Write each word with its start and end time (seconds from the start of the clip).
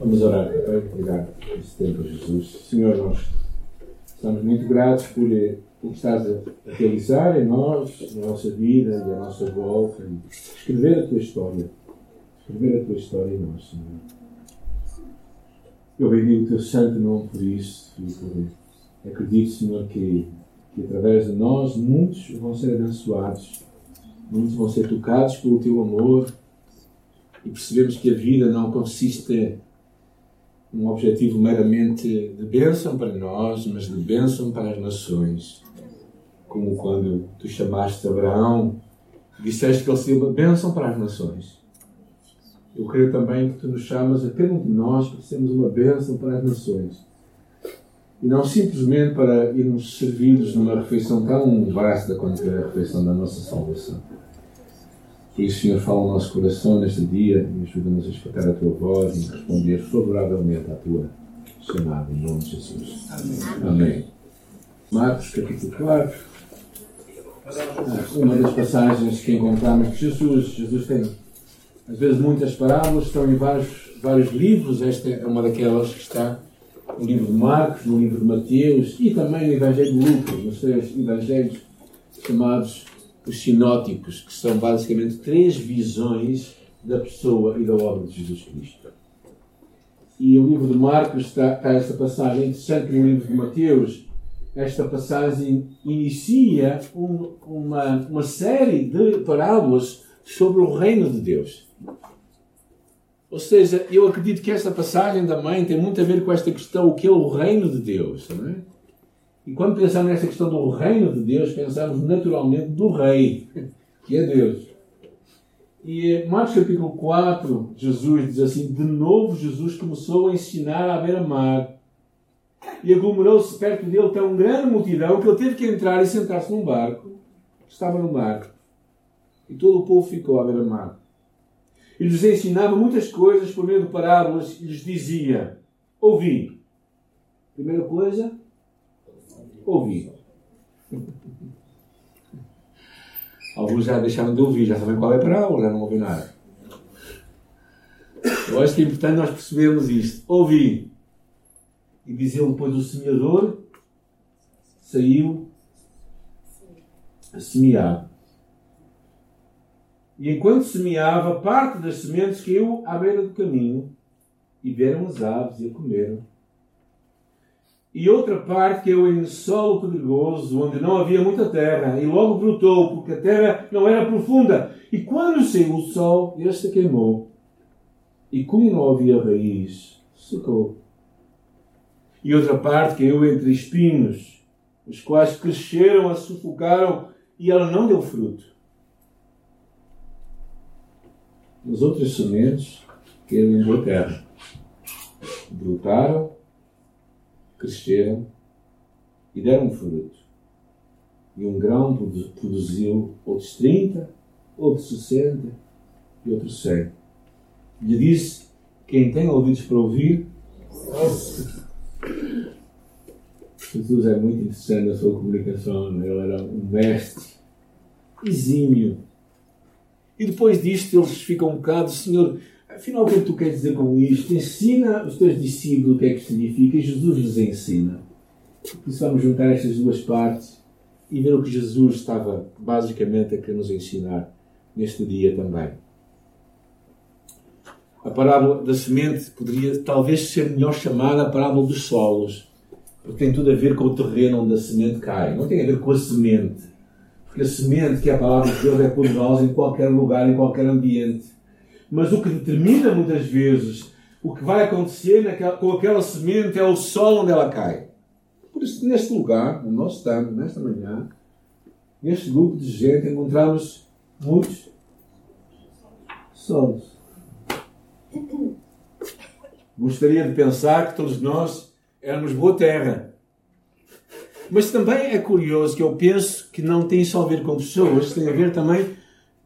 Vamos 0.00 0.22
orar, 0.22 0.46
Pai. 0.64 0.76
Obrigado 0.76 1.34
por 1.34 1.58
esse 1.58 1.76
tempo, 1.76 2.04
Jesus. 2.04 2.46
Senhor, 2.70 2.96
nós 2.98 3.18
estamos 4.06 4.44
muito 4.44 4.68
gratos 4.68 5.08
por 5.08 5.24
o 5.24 5.90
que 5.90 5.96
estás 5.96 6.24
a 6.24 6.40
realizar 6.66 7.36
em 7.36 7.44
nós, 7.44 8.14
na 8.14 8.28
nossa 8.28 8.48
vida 8.50 9.02
à 9.02 9.18
nossa 9.18 9.50
volta. 9.50 10.04
E 10.04 10.20
escrever 10.30 11.00
a 11.00 11.06
tua 11.08 11.18
história. 11.18 11.68
Escrever 12.38 12.80
a 12.80 12.84
tua 12.84 12.94
história 12.94 13.34
em 13.34 13.40
nós, 13.40 13.70
Senhor. 13.70 15.04
Eu 15.98 16.10
bendigo 16.10 16.44
o 16.44 16.46
teu 16.46 16.60
santo 16.60 17.00
nome 17.00 17.28
por 17.28 17.42
isso 17.42 17.92
e 17.98 18.12
por... 18.12 19.10
acredito, 19.10 19.50
Senhor, 19.50 19.84
que, 19.88 20.28
que 20.76 20.84
através 20.84 21.26
de 21.26 21.32
nós 21.32 21.76
muitos 21.76 22.30
vão 22.38 22.54
ser 22.54 22.76
abençoados, 22.76 23.64
muitos 24.30 24.54
vão 24.54 24.68
ser 24.68 24.88
tocados 24.88 25.38
pelo 25.38 25.58
teu 25.58 25.82
amor 25.82 26.32
e 27.44 27.48
percebemos 27.50 27.96
que 27.96 28.10
a 28.10 28.14
vida 28.14 28.48
não 28.48 28.70
consiste 28.70 29.58
num 30.72 30.88
objetivo 30.88 31.38
meramente 31.38 32.08
de 32.08 32.44
bênção 32.44 32.98
para 32.98 33.12
nós, 33.14 33.66
mas 33.66 33.84
de 33.84 33.96
bênção 33.96 34.50
para 34.50 34.70
as 34.70 34.80
nações. 34.80 35.62
Como 36.46 36.76
quando 36.76 37.28
tu 37.38 37.48
chamaste 37.48 38.06
Abraão, 38.06 38.76
disseste 39.40 39.84
que 39.84 39.90
ele 39.90 39.96
seria 39.96 40.20
uma 40.22 40.32
bênção 40.32 40.72
para 40.72 40.90
as 40.90 40.98
nações. 40.98 41.58
Eu 42.76 42.86
creio 42.86 43.10
também 43.10 43.52
que 43.52 43.58
tu 43.58 43.68
nos 43.68 43.82
chamas 43.82 44.24
a 44.24 44.30
cada 44.30 44.52
um 44.52 44.62
de 44.62 44.70
nós 44.70 45.08
para 45.08 45.20
sermos 45.22 45.50
uma 45.50 45.68
bênção 45.68 46.16
para 46.16 46.38
as 46.38 46.44
nações. 46.44 47.06
E 48.22 48.26
não 48.26 48.44
simplesmente 48.44 49.14
para 49.14 49.50
irmos 49.52 49.98
servidos 49.98 50.54
numa 50.54 50.76
refeição 50.76 51.24
tão 51.24 51.66
vasta 51.66 52.14
quanto 52.16 52.42
é 52.44 52.48
a 52.48 52.66
refeição 52.66 53.04
da 53.04 53.14
nossa 53.14 53.40
salvação. 53.40 54.00
Por 55.38 55.44
isso, 55.44 55.60
Senhor, 55.60 55.80
fala 55.80 56.00
o 56.00 56.08
nosso 56.14 56.32
coração 56.32 56.80
neste 56.80 57.02
dia 57.02 57.48
e 57.56 57.62
ajuda-nos 57.62 58.06
a 58.06 58.08
escutar 58.08 58.48
a 58.48 58.54
tua 58.54 58.72
voz 58.72 59.16
e 59.16 59.30
responder 59.30 59.78
favoravelmente 59.78 60.68
à 60.68 60.74
tua 60.74 61.08
chamada, 61.60 62.12
em 62.12 62.20
nome 62.22 62.40
de 62.40 62.56
Jesus. 62.56 63.06
Amém. 63.08 63.38
Amém. 63.62 64.04
Marcos, 64.90 65.30
capítulo 65.30 65.76
4. 65.76 66.18
Ah, 67.46 67.52
uma 68.16 68.34
das 68.34 68.52
passagens 68.52 69.20
que 69.20 69.36
encontramos 69.36 69.92
de 69.92 70.10
Jesus. 70.10 70.46
Jesus 70.54 70.86
tem, 70.88 71.08
às 71.88 71.96
vezes, 71.96 72.18
muitas 72.18 72.56
parábolas, 72.56 73.06
estão 73.06 73.30
em 73.30 73.36
vários, 73.36 73.92
vários 74.02 74.32
livros. 74.32 74.82
Esta 74.82 75.08
é 75.08 75.24
uma 75.24 75.40
daquelas 75.40 75.94
que 75.94 76.00
está 76.00 76.40
no 76.98 77.06
livro 77.06 77.26
de 77.26 77.32
Marcos, 77.38 77.86
no 77.86 78.00
livro 78.00 78.18
de 78.18 78.24
Mateus 78.24 78.96
e 78.98 79.14
também 79.14 79.46
no 79.46 79.52
Evangelho 79.52 80.00
de 80.00 80.10
Lucas, 80.10 80.44
nos 80.44 80.60
três 80.60 80.98
evangelhos 80.98 81.58
chamados 82.26 82.97
os 83.30 83.40
sinóticos, 83.40 84.20
que 84.20 84.32
são 84.32 84.56
basicamente 84.58 85.16
três 85.16 85.56
visões 85.56 86.54
da 86.82 86.98
pessoa 86.98 87.58
e 87.58 87.64
da 87.64 87.74
obra 87.74 88.06
de 88.06 88.24
Jesus 88.24 88.44
Cristo. 88.44 88.88
E 90.18 90.38
o 90.38 90.46
livro 90.46 90.66
de 90.66 90.76
Marcos 90.76 91.26
está, 91.26 91.54
está 91.54 91.72
esta 91.72 91.94
passagem 91.94 92.48
interessante 92.48 92.92
no 92.92 93.06
livro 93.06 93.28
de 93.28 93.34
Mateus. 93.34 94.08
Esta 94.54 94.84
passagem 94.84 95.68
inicia 95.84 96.80
um, 96.94 97.34
uma, 97.46 97.96
uma 98.08 98.22
série 98.22 98.84
de 98.84 99.18
parábolas 99.18 100.02
sobre 100.24 100.60
o 100.60 100.74
reino 100.74 101.08
de 101.10 101.20
Deus. 101.20 101.68
Ou 103.30 103.38
seja, 103.38 103.86
eu 103.90 104.08
acredito 104.08 104.42
que 104.42 104.50
esta 104.50 104.70
passagem 104.70 105.26
da 105.26 105.40
mãe 105.40 105.64
tem 105.64 105.80
muito 105.80 106.00
a 106.00 106.04
ver 106.04 106.24
com 106.24 106.32
esta 106.32 106.50
questão, 106.50 106.88
o 106.88 106.94
que 106.94 107.06
é 107.06 107.10
o 107.10 107.28
reino 107.28 107.70
de 107.70 107.78
Deus. 107.78 108.28
Não 108.30 108.48
é? 108.48 108.54
E 109.48 109.54
quando 109.54 109.80
pensamos 109.80 110.10
nessa 110.10 110.26
questão 110.26 110.50
do 110.50 110.68
reino 110.68 111.10
de 111.10 111.22
Deus, 111.22 111.54
pensamos 111.54 112.02
naturalmente 112.02 112.66
do 112.66 112.90
rei, 112.90 113.48
que 114.04 114.14
é 114.14 114.26
Deus. 114.26 114.68
E 115.82 116.26
Marcos 116.26 116.54
capítulo 116.54 116.90
4, 116.90 117.72
Jesus 117.74 118.26
diz 118.26 118.40
assim: 118.40 118.70
De 118.70 118.82
novo 118.82 119.34
Jesus 119.34 119.78
começou 119.78 120.28
a 120.28 120.34
ensinar 120.34 120.90
à 120.90 121.00
beira-mar. 121.00 121.78
E 122.84 122.92
aglomerou-se 122.92 123.58
perto 123.58 123.86
dele 123.86 124.10
tão 124.10 124.36
grande 124.36 124.70
multidão 124.70 125.18
que 125.18 125.26
ele 125.26 125.38
teve 125.38 125.54
que 125.54 125.66
entrar 125.66 126.02
e 126.02 126.06
sentar-se 126.06 126.52
num 126.52 126.62
barco 126.62 127.12
estava 127.66 127.98
no 127.98 128.12
mar. 128.12 128.54
E 129.48 129.54
todo 129.54 129.78
o 129.78 129.86
povo 129.86 130.06
ficou 130.06 130.40
à 130.40 130.44
beira-mar. 130.44 131.00
E 131.98 132.04
lhes 132.04 132.22
ensinava 132.22 132.76
muitas 132.76 133.10
coisas 133.10 133.50
por 133.50 133.64
meio 133.64 133.86
de 133.86 133.90
parábolas 133.90 134.60
e 134.60 134.66
lhes 134.66 134.84
dizia: 134.84 135.58
Ouvi. 135.98 136.60
Primeira 137.54 137.84
coisa, 137.84 138.30
ouvir. 139.70 140.12
Alguns 143.56 143.84
já 143.84 143.98
deixaram 143.98 144.34
de 144.34 144.40
ouvir, 144.40 144.66
já 144.66 144.78
sabem 144.78 144.96
qual 144.96 145.12
é 145.12 145.16
a 145.16 145.20
parábola, 145.20 145.62
já 145.62 145.70
não 145.70 145.80
ouvem 145.80 145.98
nada. 145.98 146.34
Eu 148.48 148.62
acho 148.62 148.74
que 148.74 148.82
é 148.82 148.84
importante 148.84 149.16
nós 149.16 149.30
percebermos 149.30 149.88
isto. 149.88 150.24
Ouvi. 150.26 150.90
E 152.06 152.14
diz 152.14 152.34
ele 152.34 152.50
depois 152.50 152.74
o 152.74 152.82
semeador 152.82 153.58
saiu 154.80 155.48
a 157.32 157.40
semear. 157.40 158.08
E 160.18 160.30
enquanto 160.30 160.64
semeava, 160.64 161.40
parte 161.40 161.78
das 161.78 161.96
sementes 161.96 162.40
caiu 162.40 162.82
à 162.86 162.96
beira 162.96 163.22
do 163.22 163.34
caminho 163.34 163.94
e 164.64 164.72
vieram 164.72 165.06
as 165.06 165.22
aves 165.22 165.60
e 165.60 165.68
a 165.68 165.70
comeram 165.70 166.24
e 167.94 168.08
outra 168.08 168.38
parte 168.40 168.84
que 168.84 168.90
eu 168.90 169.10
em 169.10 169.24
solo 169.24 169.80
pedregoso, 169.80 170.60
onde 170.62 170.80
não 170.80 170.98
havia 170.98 171.22
muita 171.22 171.48
terra, 171.48 171.98
e 172.00 172.06
logo 172.06 172.38
brotou, 172.38 172.94
porque 172.94 173.12
a 173.12 173.20
terra 173.20 173.68
não 173.72 173.88
era 173.88 174.06
profunda. 174.06 174.74
E 174.92 175.00
quando 175.00 175.42
saiu 175.42 175.74
o 175.74 175.82
sol, 175.82 176.36
este 176.38 176.70
queimou. 176.70 177.30
E 178.30 178.44
como 178.44 178.70
não 178.70 178.90
havia 178.90 179.22
raiz, 179.22 180.02
secou. 180.14 180.76
E 182.22 182.34
outra 182.34 182.58
parte 182.58 182.98
caiu 182.98 183.24
entre 183.24 183.50
espinhos, 183.50 184.44
os 184.86 185.00
quais 185.00 185.36
cresceram, 185.36 186.10
a 186.10 186.14
sufocaram, 186.14 187.08
e 187.38 187.50
ela 187.50 187.70
não 187.70 187.86
deu 187.86 188.02
fruto. 188.02 188.44
As 191.70 191.80
outras 191.80 192.12
sementes 192.12 192.84
caíram 193.26 193.60
em 193.60 193.64
boa 193.64 193.82
terra. 193.82 194.24
Brotaram 195.50 196.37
cresceram 197.58 198.26
e 199.34 199.40
deram 199.40 199.70
fruto. 199.70 200.16
E 201.36 201.44
um 201.44 201.58
grão 201.58 201.96
produziu 202.40 203.14
outros 203.24 203.56
30, 203.56 204.10
outros 204.56 204.88
60 204.88 205.48
e 206.24 206.30
outros 206.32 206.62
100. 206.62 206.90
Lhe 207.82 207.98
disse: 207.98 208.46
Quem 208.86 209.12
tem 209.12 209.28
ouvidos 209.28 209.62
para 209.62 209.78
ouvir, 209.78 210.26
Jesus 213.72 214.06
é 214.06 214.16
muito 214.16 214.38
interessante 214.38 214.88
na 214.88 214.94
sua 214.96 215.14
comunicação. 215.14 216.02
Ele 216.02 216.18
era 216.18 216.42
um 216.42 216.68
mestre 216.70 217.24
exímio. 218.24 218.98
E 220.18 220.26
depois 220.26 220.62
disto, 220.62 220.98
eles 220.98 221.22
ficam 221.22 221.50
um 221.50 221.56
bocado, 221.56 221.90
Senhor, 221.90 222.40
afinal, 222.78 223.04
o 223.04 223.06
que 223.06 223.20
tu 223.20 223.34
queres 223.34 223.56
dizer 223.56 223.74
com 223.74 223.98
isto? 223.98 224.32
Ensina 224.32 225.04
os 225.04 225.18
teus 225.18 225.40
discípulos 225.40 225.96
o 225.96 225.98
que 225.98 226.06
é 226.06 226.14
que 226.14 226.20
significa 226.20 226.80
Jesus 226.80 227.18
lhes 227.18 227.38
ensina. 227.38 228.00
Por 228.62 228.90
isso 228.90 229.00
vamos 229.00 229.22
juntar 229.22 229.52
estas 229.52 229.76
duas 229.76 230.00
partes 230.00 230.62
e 231.10 231.20
ver 231.20 231.34
o 231.34 231.42
que 231.42 231.50
Jesus 231.50 231.96
estava 231.96 232.46
basicamente 232.58 233.34
a 233.34 233.38
querer 233.38 233.56
nos 233.56 233.70
ensinar 233.70 234.32
neste 234.74 235.04
dia 235.04 235.34
também. 235.34 235.70
A 238.04 238.10
parábola 238.10 238.62
da 238.62 238.74
semente 238.74 239.30
poderia 239.32 239.82
talvez 239.82 240.28
ser 240.28 240.50
melhor 240.50 240.72
chamada 240.72 241.22
a 241.22 241.30
parábola 241.30 241.66
dos 241.66 241.82
solos, 241.82 242.48
porque 243.02 243.24
tem 243.24 243.32
tudo 243.32 243.50
a 243.50 243.54
ver 243.54 243.74
com 243.74 243.84
o 243.84 243.94
terreno 243.94 244.42
onde 244.42 244.54
a 244.54 244.56
semente 244.56 245.00
cai, 245.00 245.36
não 245.36 245.48
tem 245.48 245.62
a 245.62 245.66
ver 245.66 245.80
com 245.80 245.90
a 245.90 245.98
semente. 245.98 246.62
Porque 247.26 247.42
a 247.42 247.46
semente, 247.46 248.02
que 248.02 248.10
é 248.10 248.14
a 248.14 248.18
palavra 248.18 248.52
de 248.52 248.62
Deus, 248.62 248.80
é 248.80 248.88
poderosa 248.88 249.44
em 249.44 249.52
qualquer 249.52 249.88
lugar, 249.88 250.28
em 250.28 250.36
qualquer 250.36 250.66
ambiente 250.66 251.37
mas 251.90 252.12
o 252.12 252.22
que 252.22 252.28
determina 252.28 252.94
muitas 252.94 253.26
vezes 253.26 253.92
o 254.22 254.34
que 254.34 254.44
vai 254.44 254.64
acontecer 254.64 255.22
naquela, 255.22 255.56
com 255.56 255.72
aquela 255.72 256.02
semente 256.02 256.58
é 256.58 256.64
o 256.64 256.76
sol 256.76 257.22
onde 257.22 257.32
ela 257.32 257.48
cai. 257.50 257.88
Por 258.52 258.62
isso, 258.62 258.86
neste 258.86 259.12
lugar, 259.12 259.64
onde 259.64 259.74
nós 259.74 259.98
estamos, 259.98 260.36
nesta 260.36 260.60
manhã, 260.60 261.08
neste 262.02 262.30
grupo 262.30 262.56
de 262.56 262.68
gente, 262.68 263.08
encontramos 263.08 263.88
muitos 264.20 264.68
solos. 266.34 266.98
Gostaria 269.78 270.26
de 270.26 270.34
pensar 270.34 270.88
que 270.88 270.96
todos 270.96 271.20
nós 271.20 271.72
éramos 272.02 272.32
boa 272.32 272.56
terra. 272.56 273.14
Mas 274.50 274.72
também 274.72 275.12
é 275.12 275.18
curioso 275.18 275.76
que 275.76 275.82
eu 275.82 275.94
penso 275.94 276.50
que 276.50 276.62
não 276.62 276.88
tem 276.88 277.04
só 277.04 277.22
a 277.22 277.28
ver 277.28 277.42
com 277.44 277.56
pessoas, 277.56 278.12
tem 278.12 278.28
a 278.28 278.32
ver 278.32 278.52
também 278.52 278.96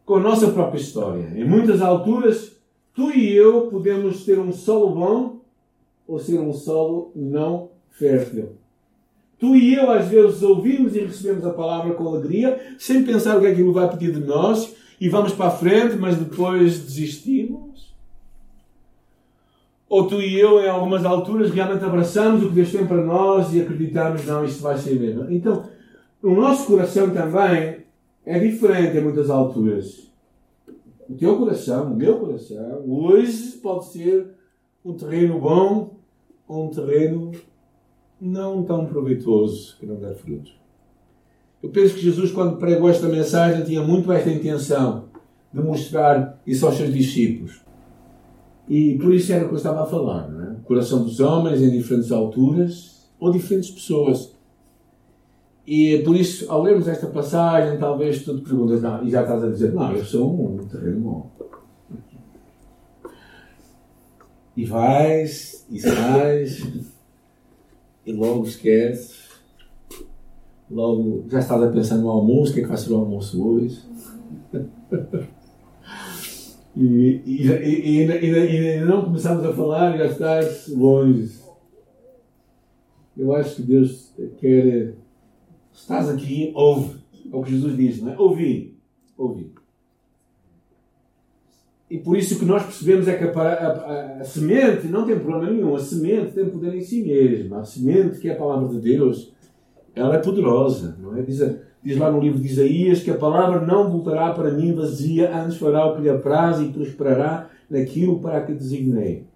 com 0.04 0.16
a 0.16 0.20
nossa 0.20 0.48
própria 0.48 0.80
história. 0.80 1.32
Em 1.34 1.44
muitas 1.44 1.80
alturas, 1.80 2.52
tu 2.94 3.10
e 3.10 3.34
eu 3.34 3.68
podemos 3.68 4.24
ter 4.24 4.38
um 4.38 4.52
solo 4.52 4.94
bom 4.94 5.40
ou 6.06 6.18
ser 6.18 6.38
um 6.38 6.52
solo 6.52 7.12
não 7.14 7.70
fértil. 7.90 8.50
Tu 9.38 9.56
e 9.56 9.74
eu, 9.74 9.90
às 9.90 10.06
vezes, 10.06 10.42
ouvimos 10.42 10.94
e 10.94 11.00
recebemos 11.00 11.44
a 11.44 11.50
palavra 11.50 11.94
com 11.94 12.06
alegria, 12.06 12.76
sem 12.78 13.02
pensar 13.02 13.36
o 13.36 13.40
que 13.40 13.46
é 13.46 13.48
que 13.48 13.54
aquilo 13.54 13.72
vai 13.72 13.90
pedir 13.90 14.12
de 14.12 14.20
nós, 14.20 14.74
e 15.00 15.08
vamos 15.08 15.32
para 15.32 15.46
a 15.46 15.50
frente, 15.50 15.96
mas 15.96 16.16
depois 16.16 16.78
desistimos. 16.78 17.92
Ou 19.88 20.06
tu 20.06 20.22
e 20.22 20.38
eu, 20.38 20.60
em 20.60 20.68
algumas 20.68 21.04
alturas, 21.04 21.50
realmente 21.50 21.84
abraçamos 21.84 22.42
o 22.42 22.48
que 22.48 22.54
Deus 22.54 22.70
tem 22.70 22.86
para 22.86 23.04
nós 23.04 23.52
e 23.52 23.60
acreditamos, 23.60 24.24
não, 24.24 24.44
isto 24.44 24.62
vai 24.62 24.78
ser 24.78 24.98
mesmo. 24.98 25.30
Então, 25.30 25.64
o 26.22 26.30
nosso 26.30 26.66
coração 26.66 27.10
também 27.10 27.81
é 28.24 28.38
diferente 28.38 28.96
em 28.96 29.02
muitas 29.02 29.30
alturas. 29.30 30.10
O 31.08 31.14
teu 31.14 31.36
coração, 31.36 31.92
o 31.92 31.96
meu 31.96 32.18
coração, 32.18 32.84
hoje 32.86 33.52
pode 33.58 33.86
ser 33.86 34.28
um 34.84 34.94
terreno 34.94 35.40
bom 35.40 35.96
ou 36.46 36.66
um 36.66 36.70
terreno 36.70 37.32
não 38.20 38.62
tão 38.62 38.86
proveitoso, 38.86 39.76
que 39.78 39.86
não 39.86 40.00
dá 40.00 40.14
fruto. 40.14 40.50
Eu 41.62 41.70
penso 41.70 41.94
que 41.94 42.00
Jesus, 42.00 42.32
quando 42.32 42.56
pregou 42.56 42.88
esta 42.88 43.08
mensagem, 43.08 43.64
tinha 43.64 43.82
muito 43.82 44.10
esta 44.12 44.30
intenção 44.30 45.04
de 45.52 45.60
mostrar 45.60 46.40
isso 46.46 46.66
aos 46.66 46.76
seus 46.76 46.92
discípulos. 46.92 47.60
E 48.68 48.96
por 48.98 49.12
isso 49.12 49.32
era 49.32 49.44
o 49.44 49.48
que 49.48 49.54
eu 49.54 49.58
estava 49.58 49.82
a 49.82 49.86
falar, 49.86 50.28
não 50.28 50.44
é? 50.44 50.52
O 50.52 50.62
coração 50.62 51.02
dos 51.02 51.20
homens 51.20 51.60
em 51.60 51.70
diferentes 51.70 52.10
alturas 52.10 53.10
ou 53.18 53.30
diferentes 53.30 53.70
pessoas. 53.70 54.34
E 55.66 55.98
por 55.98 56.16
isso, 56.16 56.50
ao 56.50 56.62
lermos 56.62 56.88
esta 56.88 57.06
passagem, 57.06 57.78
talvez 57.78 58.24
tu 58.24 58.36
te 58.38 58.44
perguntas, 58.44 58.82
não, 58.82 59.04
e 59.04 59.10
já 59.10 59.22
estás 59.22 59.44
a 59.44 59.48
dizer, 59.48 59.72
não, 59.72 59.92
eu 59.92 60.04
sou 60.04 60.54
um, 60.54 60.66
terreno 60.66 61.00
bom. 61.00 61.30
E 64.56 64.64
vais, 64.64 65.64
e 65.70 65.80
sais, 65.80 66.66
e 68.04 68.12
logo 68.12 68.44
esqueces. 68.44 69.22
Logo, 70.70 71.24
já 71.28 71.38
estás 71.38 71.62
a 71.62 71.68
pensar 71.68 71.96
no 71.96 72.10
almoço, 72.10 72.50
o 72.50 72.54
que 72.54 72.60
é 72.60 72.62
que 72.62 72.68
vai 72.68 72.78
ser 72.78 72.92
o 72.92 72.96
almoço 72.96 73.46
hoje? 73.46 73.80
E, 76.74 77.20
e, 77.26 77.46
e, 77.46 78.06
e, 78.06 78.10
ainda 78.10 78.86
não 78.86 79.04
começamos 79.04 79.44
a 79.44 79.52
falar 79.52 79.96
já 79.98 80.06
estás 80.06 80.68
longe. 80.68 81.38
Eu 83.16 83.34
acho 83.34 83.56
que 83.56 83.62
Deus 83.62 84.14
quer. 84.38 84.94
Estás 85.82 86.08
aqui, 86.08 86.52
ouve. 86.54 86.94
É 87.32 87.36
o 87.36 87.42
que 87.42 87.50
Jesus 87.50 87.76
diz, 87.76 88.00
não 88.00 88.12
é? 88.12 88.16
Ouvi. 88.16 88.78
Ouvi. 89.18 89.52
E 91.90 91.98
por 91.98 92.16
isso 92.16 92.38
que 92.38 92.44
nós 92.44 92.62
percebemos 92.62 93.08
é 93.08 93.18
que 93.18 93.24
a, 93.24 93.42
a, 93.42 93.66
a, 93.66 94.20
a, 94.20 94.24
semente 94.24 94.86
não 94.86 95.04
tem 95.04 95.18
problema 95.18 95.50
nenhum. 95.52 95.74
A 95.74 95.80
semente 95.80 96.34
tem 96.34 96.48
poder 96.48 96.72
em 96.72 96.82
si 96.82 97.02
mesma. 97.02 97.58
A 97.58 97.64
semente, 97.64 98.20
que 98.20 98.28
é 98.28 98.32
a 98.32 98.36
palavra 98.36 98.68
de 98.68 98.78
Deus, 98.78 99.32
ela 99.92 100.14
é 100.14 100.18
poderosa. 100.18 100.96
Não 101.02 101.16
é? 101.16 101.22
Diz, 101.22 101.44
diz 101.82 101.98
lá 101.98 102.12
no 102.12 102.20
livro 102.20 102.38
de 102.38 102.46
Isaías 102.46 103.02
que 103.02 103.10
a 103.10 103.18
palavra 103.18 103.66
não 103.66 103.90
voltará 103.90 104.32
para 104.32 104.52
mim 104.52 104.72
vazia, 104.76 105.36
antes 105.36 105.56
fará 105.56 105.84
o 105.86 105.96
que 105.96 106.02
lhe 106.02 106.10
apraz 106.10 106.60
e 106.60 106.66
prosperará 106.66 107.50
naquilo 107.68 108.20
para 108.20 108.40
que 108.42 108.52
designei. 108.52 109.26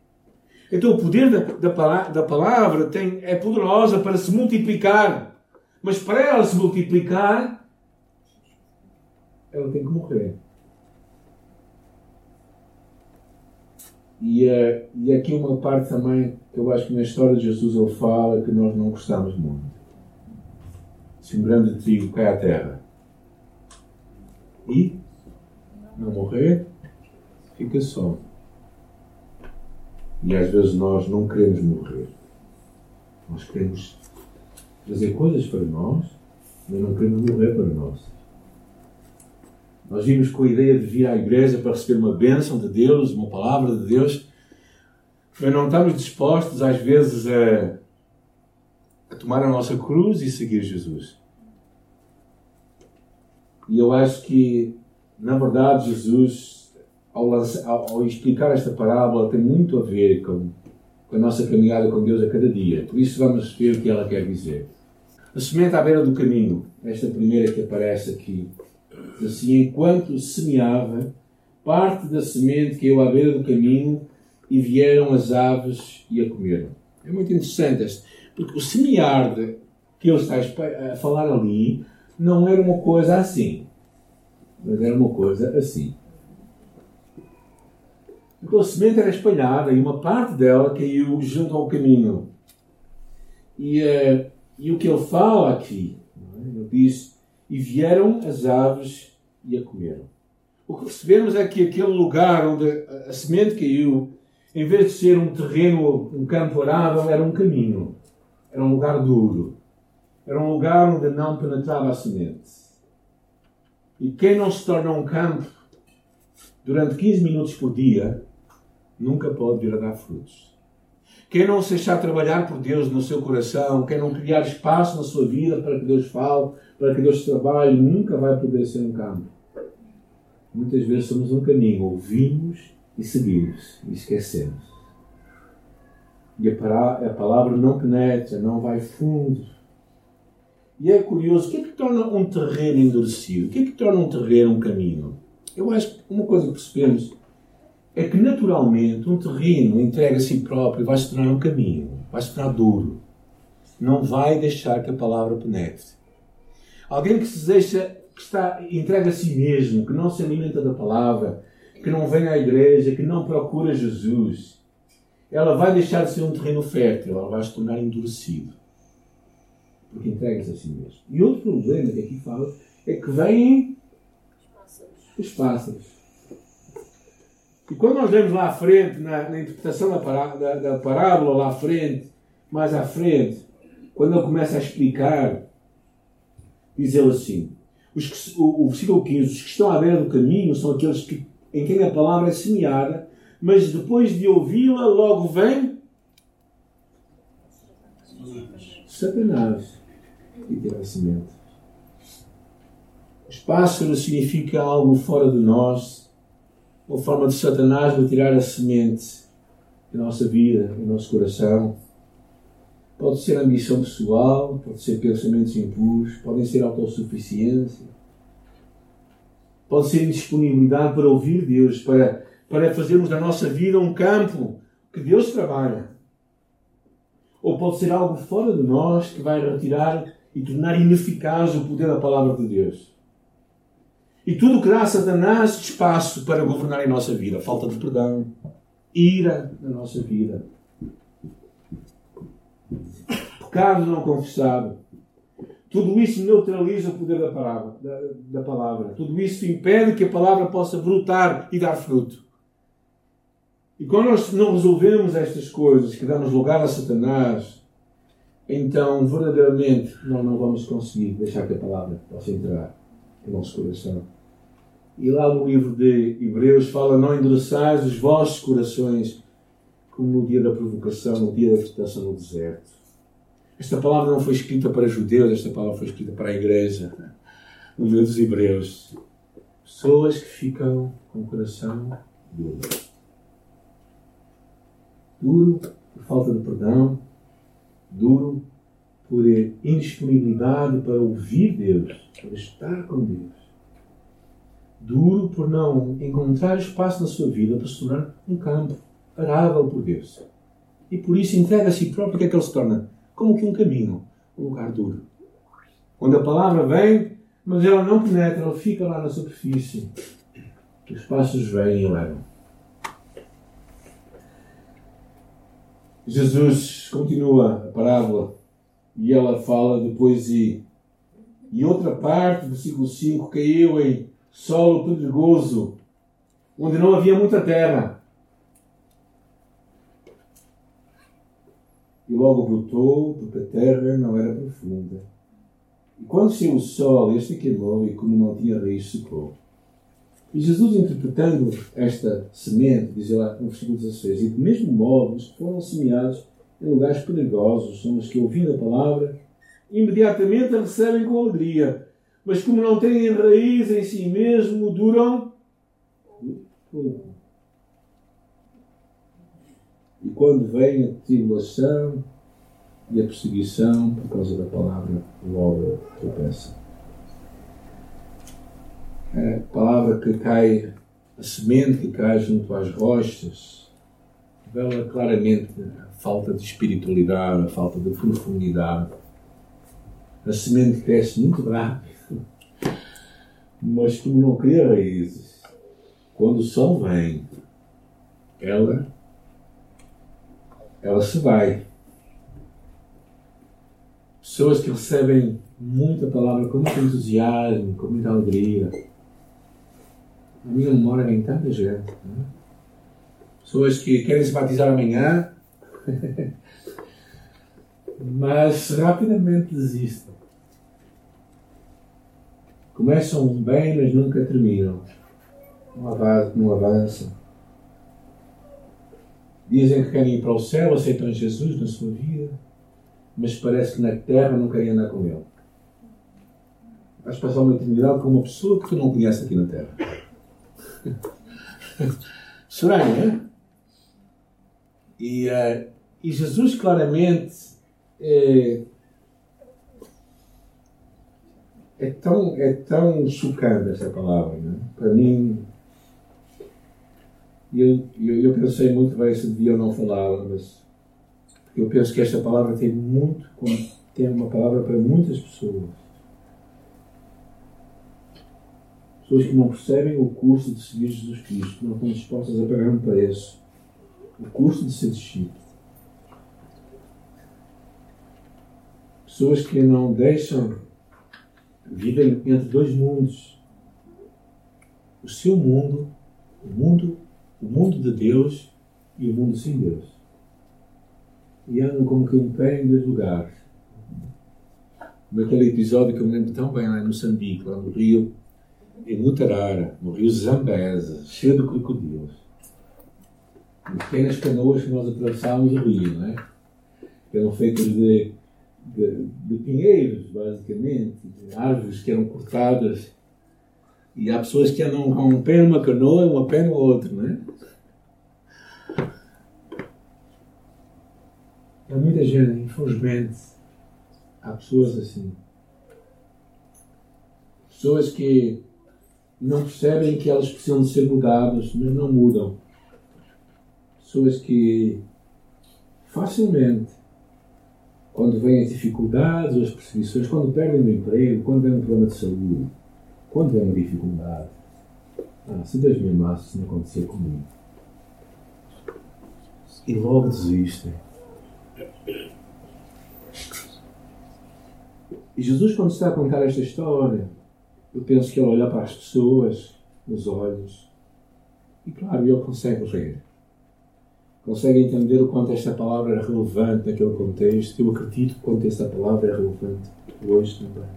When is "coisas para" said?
35.13-35.61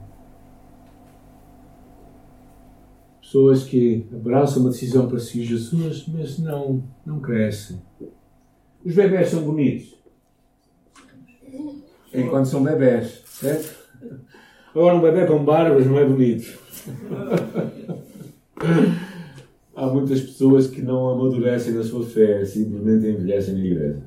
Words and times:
Pessoas 3.20 3.64
que 3.64 4.06
abraçam 4.14 4.62
uma 4.62 4.70
decisão 4.70 5.08
para 5.08 5.18
seguir 5.20 5.46
Jesus, 5.46 6.06
mas 6.08 6.38
não, 6.38 6.84
não 7.04 7.20
crescem. 7.20 7.82
Os 8.86 8.94
bebés 8.94 9.30
são 9.30 9.42
bonitos. 9.42 9.98
Enquanto 12.14 12.46
são 12.46 12.64
bebés, 12.64 13.24
certo? 13.26 13.80
Agora 14.76 14.96
um 14.96 15.02
bebê 15.02 15.26
com 15.26 15.44
barbas 15.44 15.88
não 15.88 15.98
é 15.98 16.06
bonito. 16.06 16.56
Muitas 20.00 20.22
pessoas 20.22 20.68
que 20.68 20.82
não 20.82 21.10
amadurecem 21.10 21.74
na 21.74 21.84
sua 21.84 22.06
fé, 22.06 22.46
simplesmente 22.46 23.06
envelhecem 23.06 23.54
na 23.54 23.60
igreja. 23.60 24.02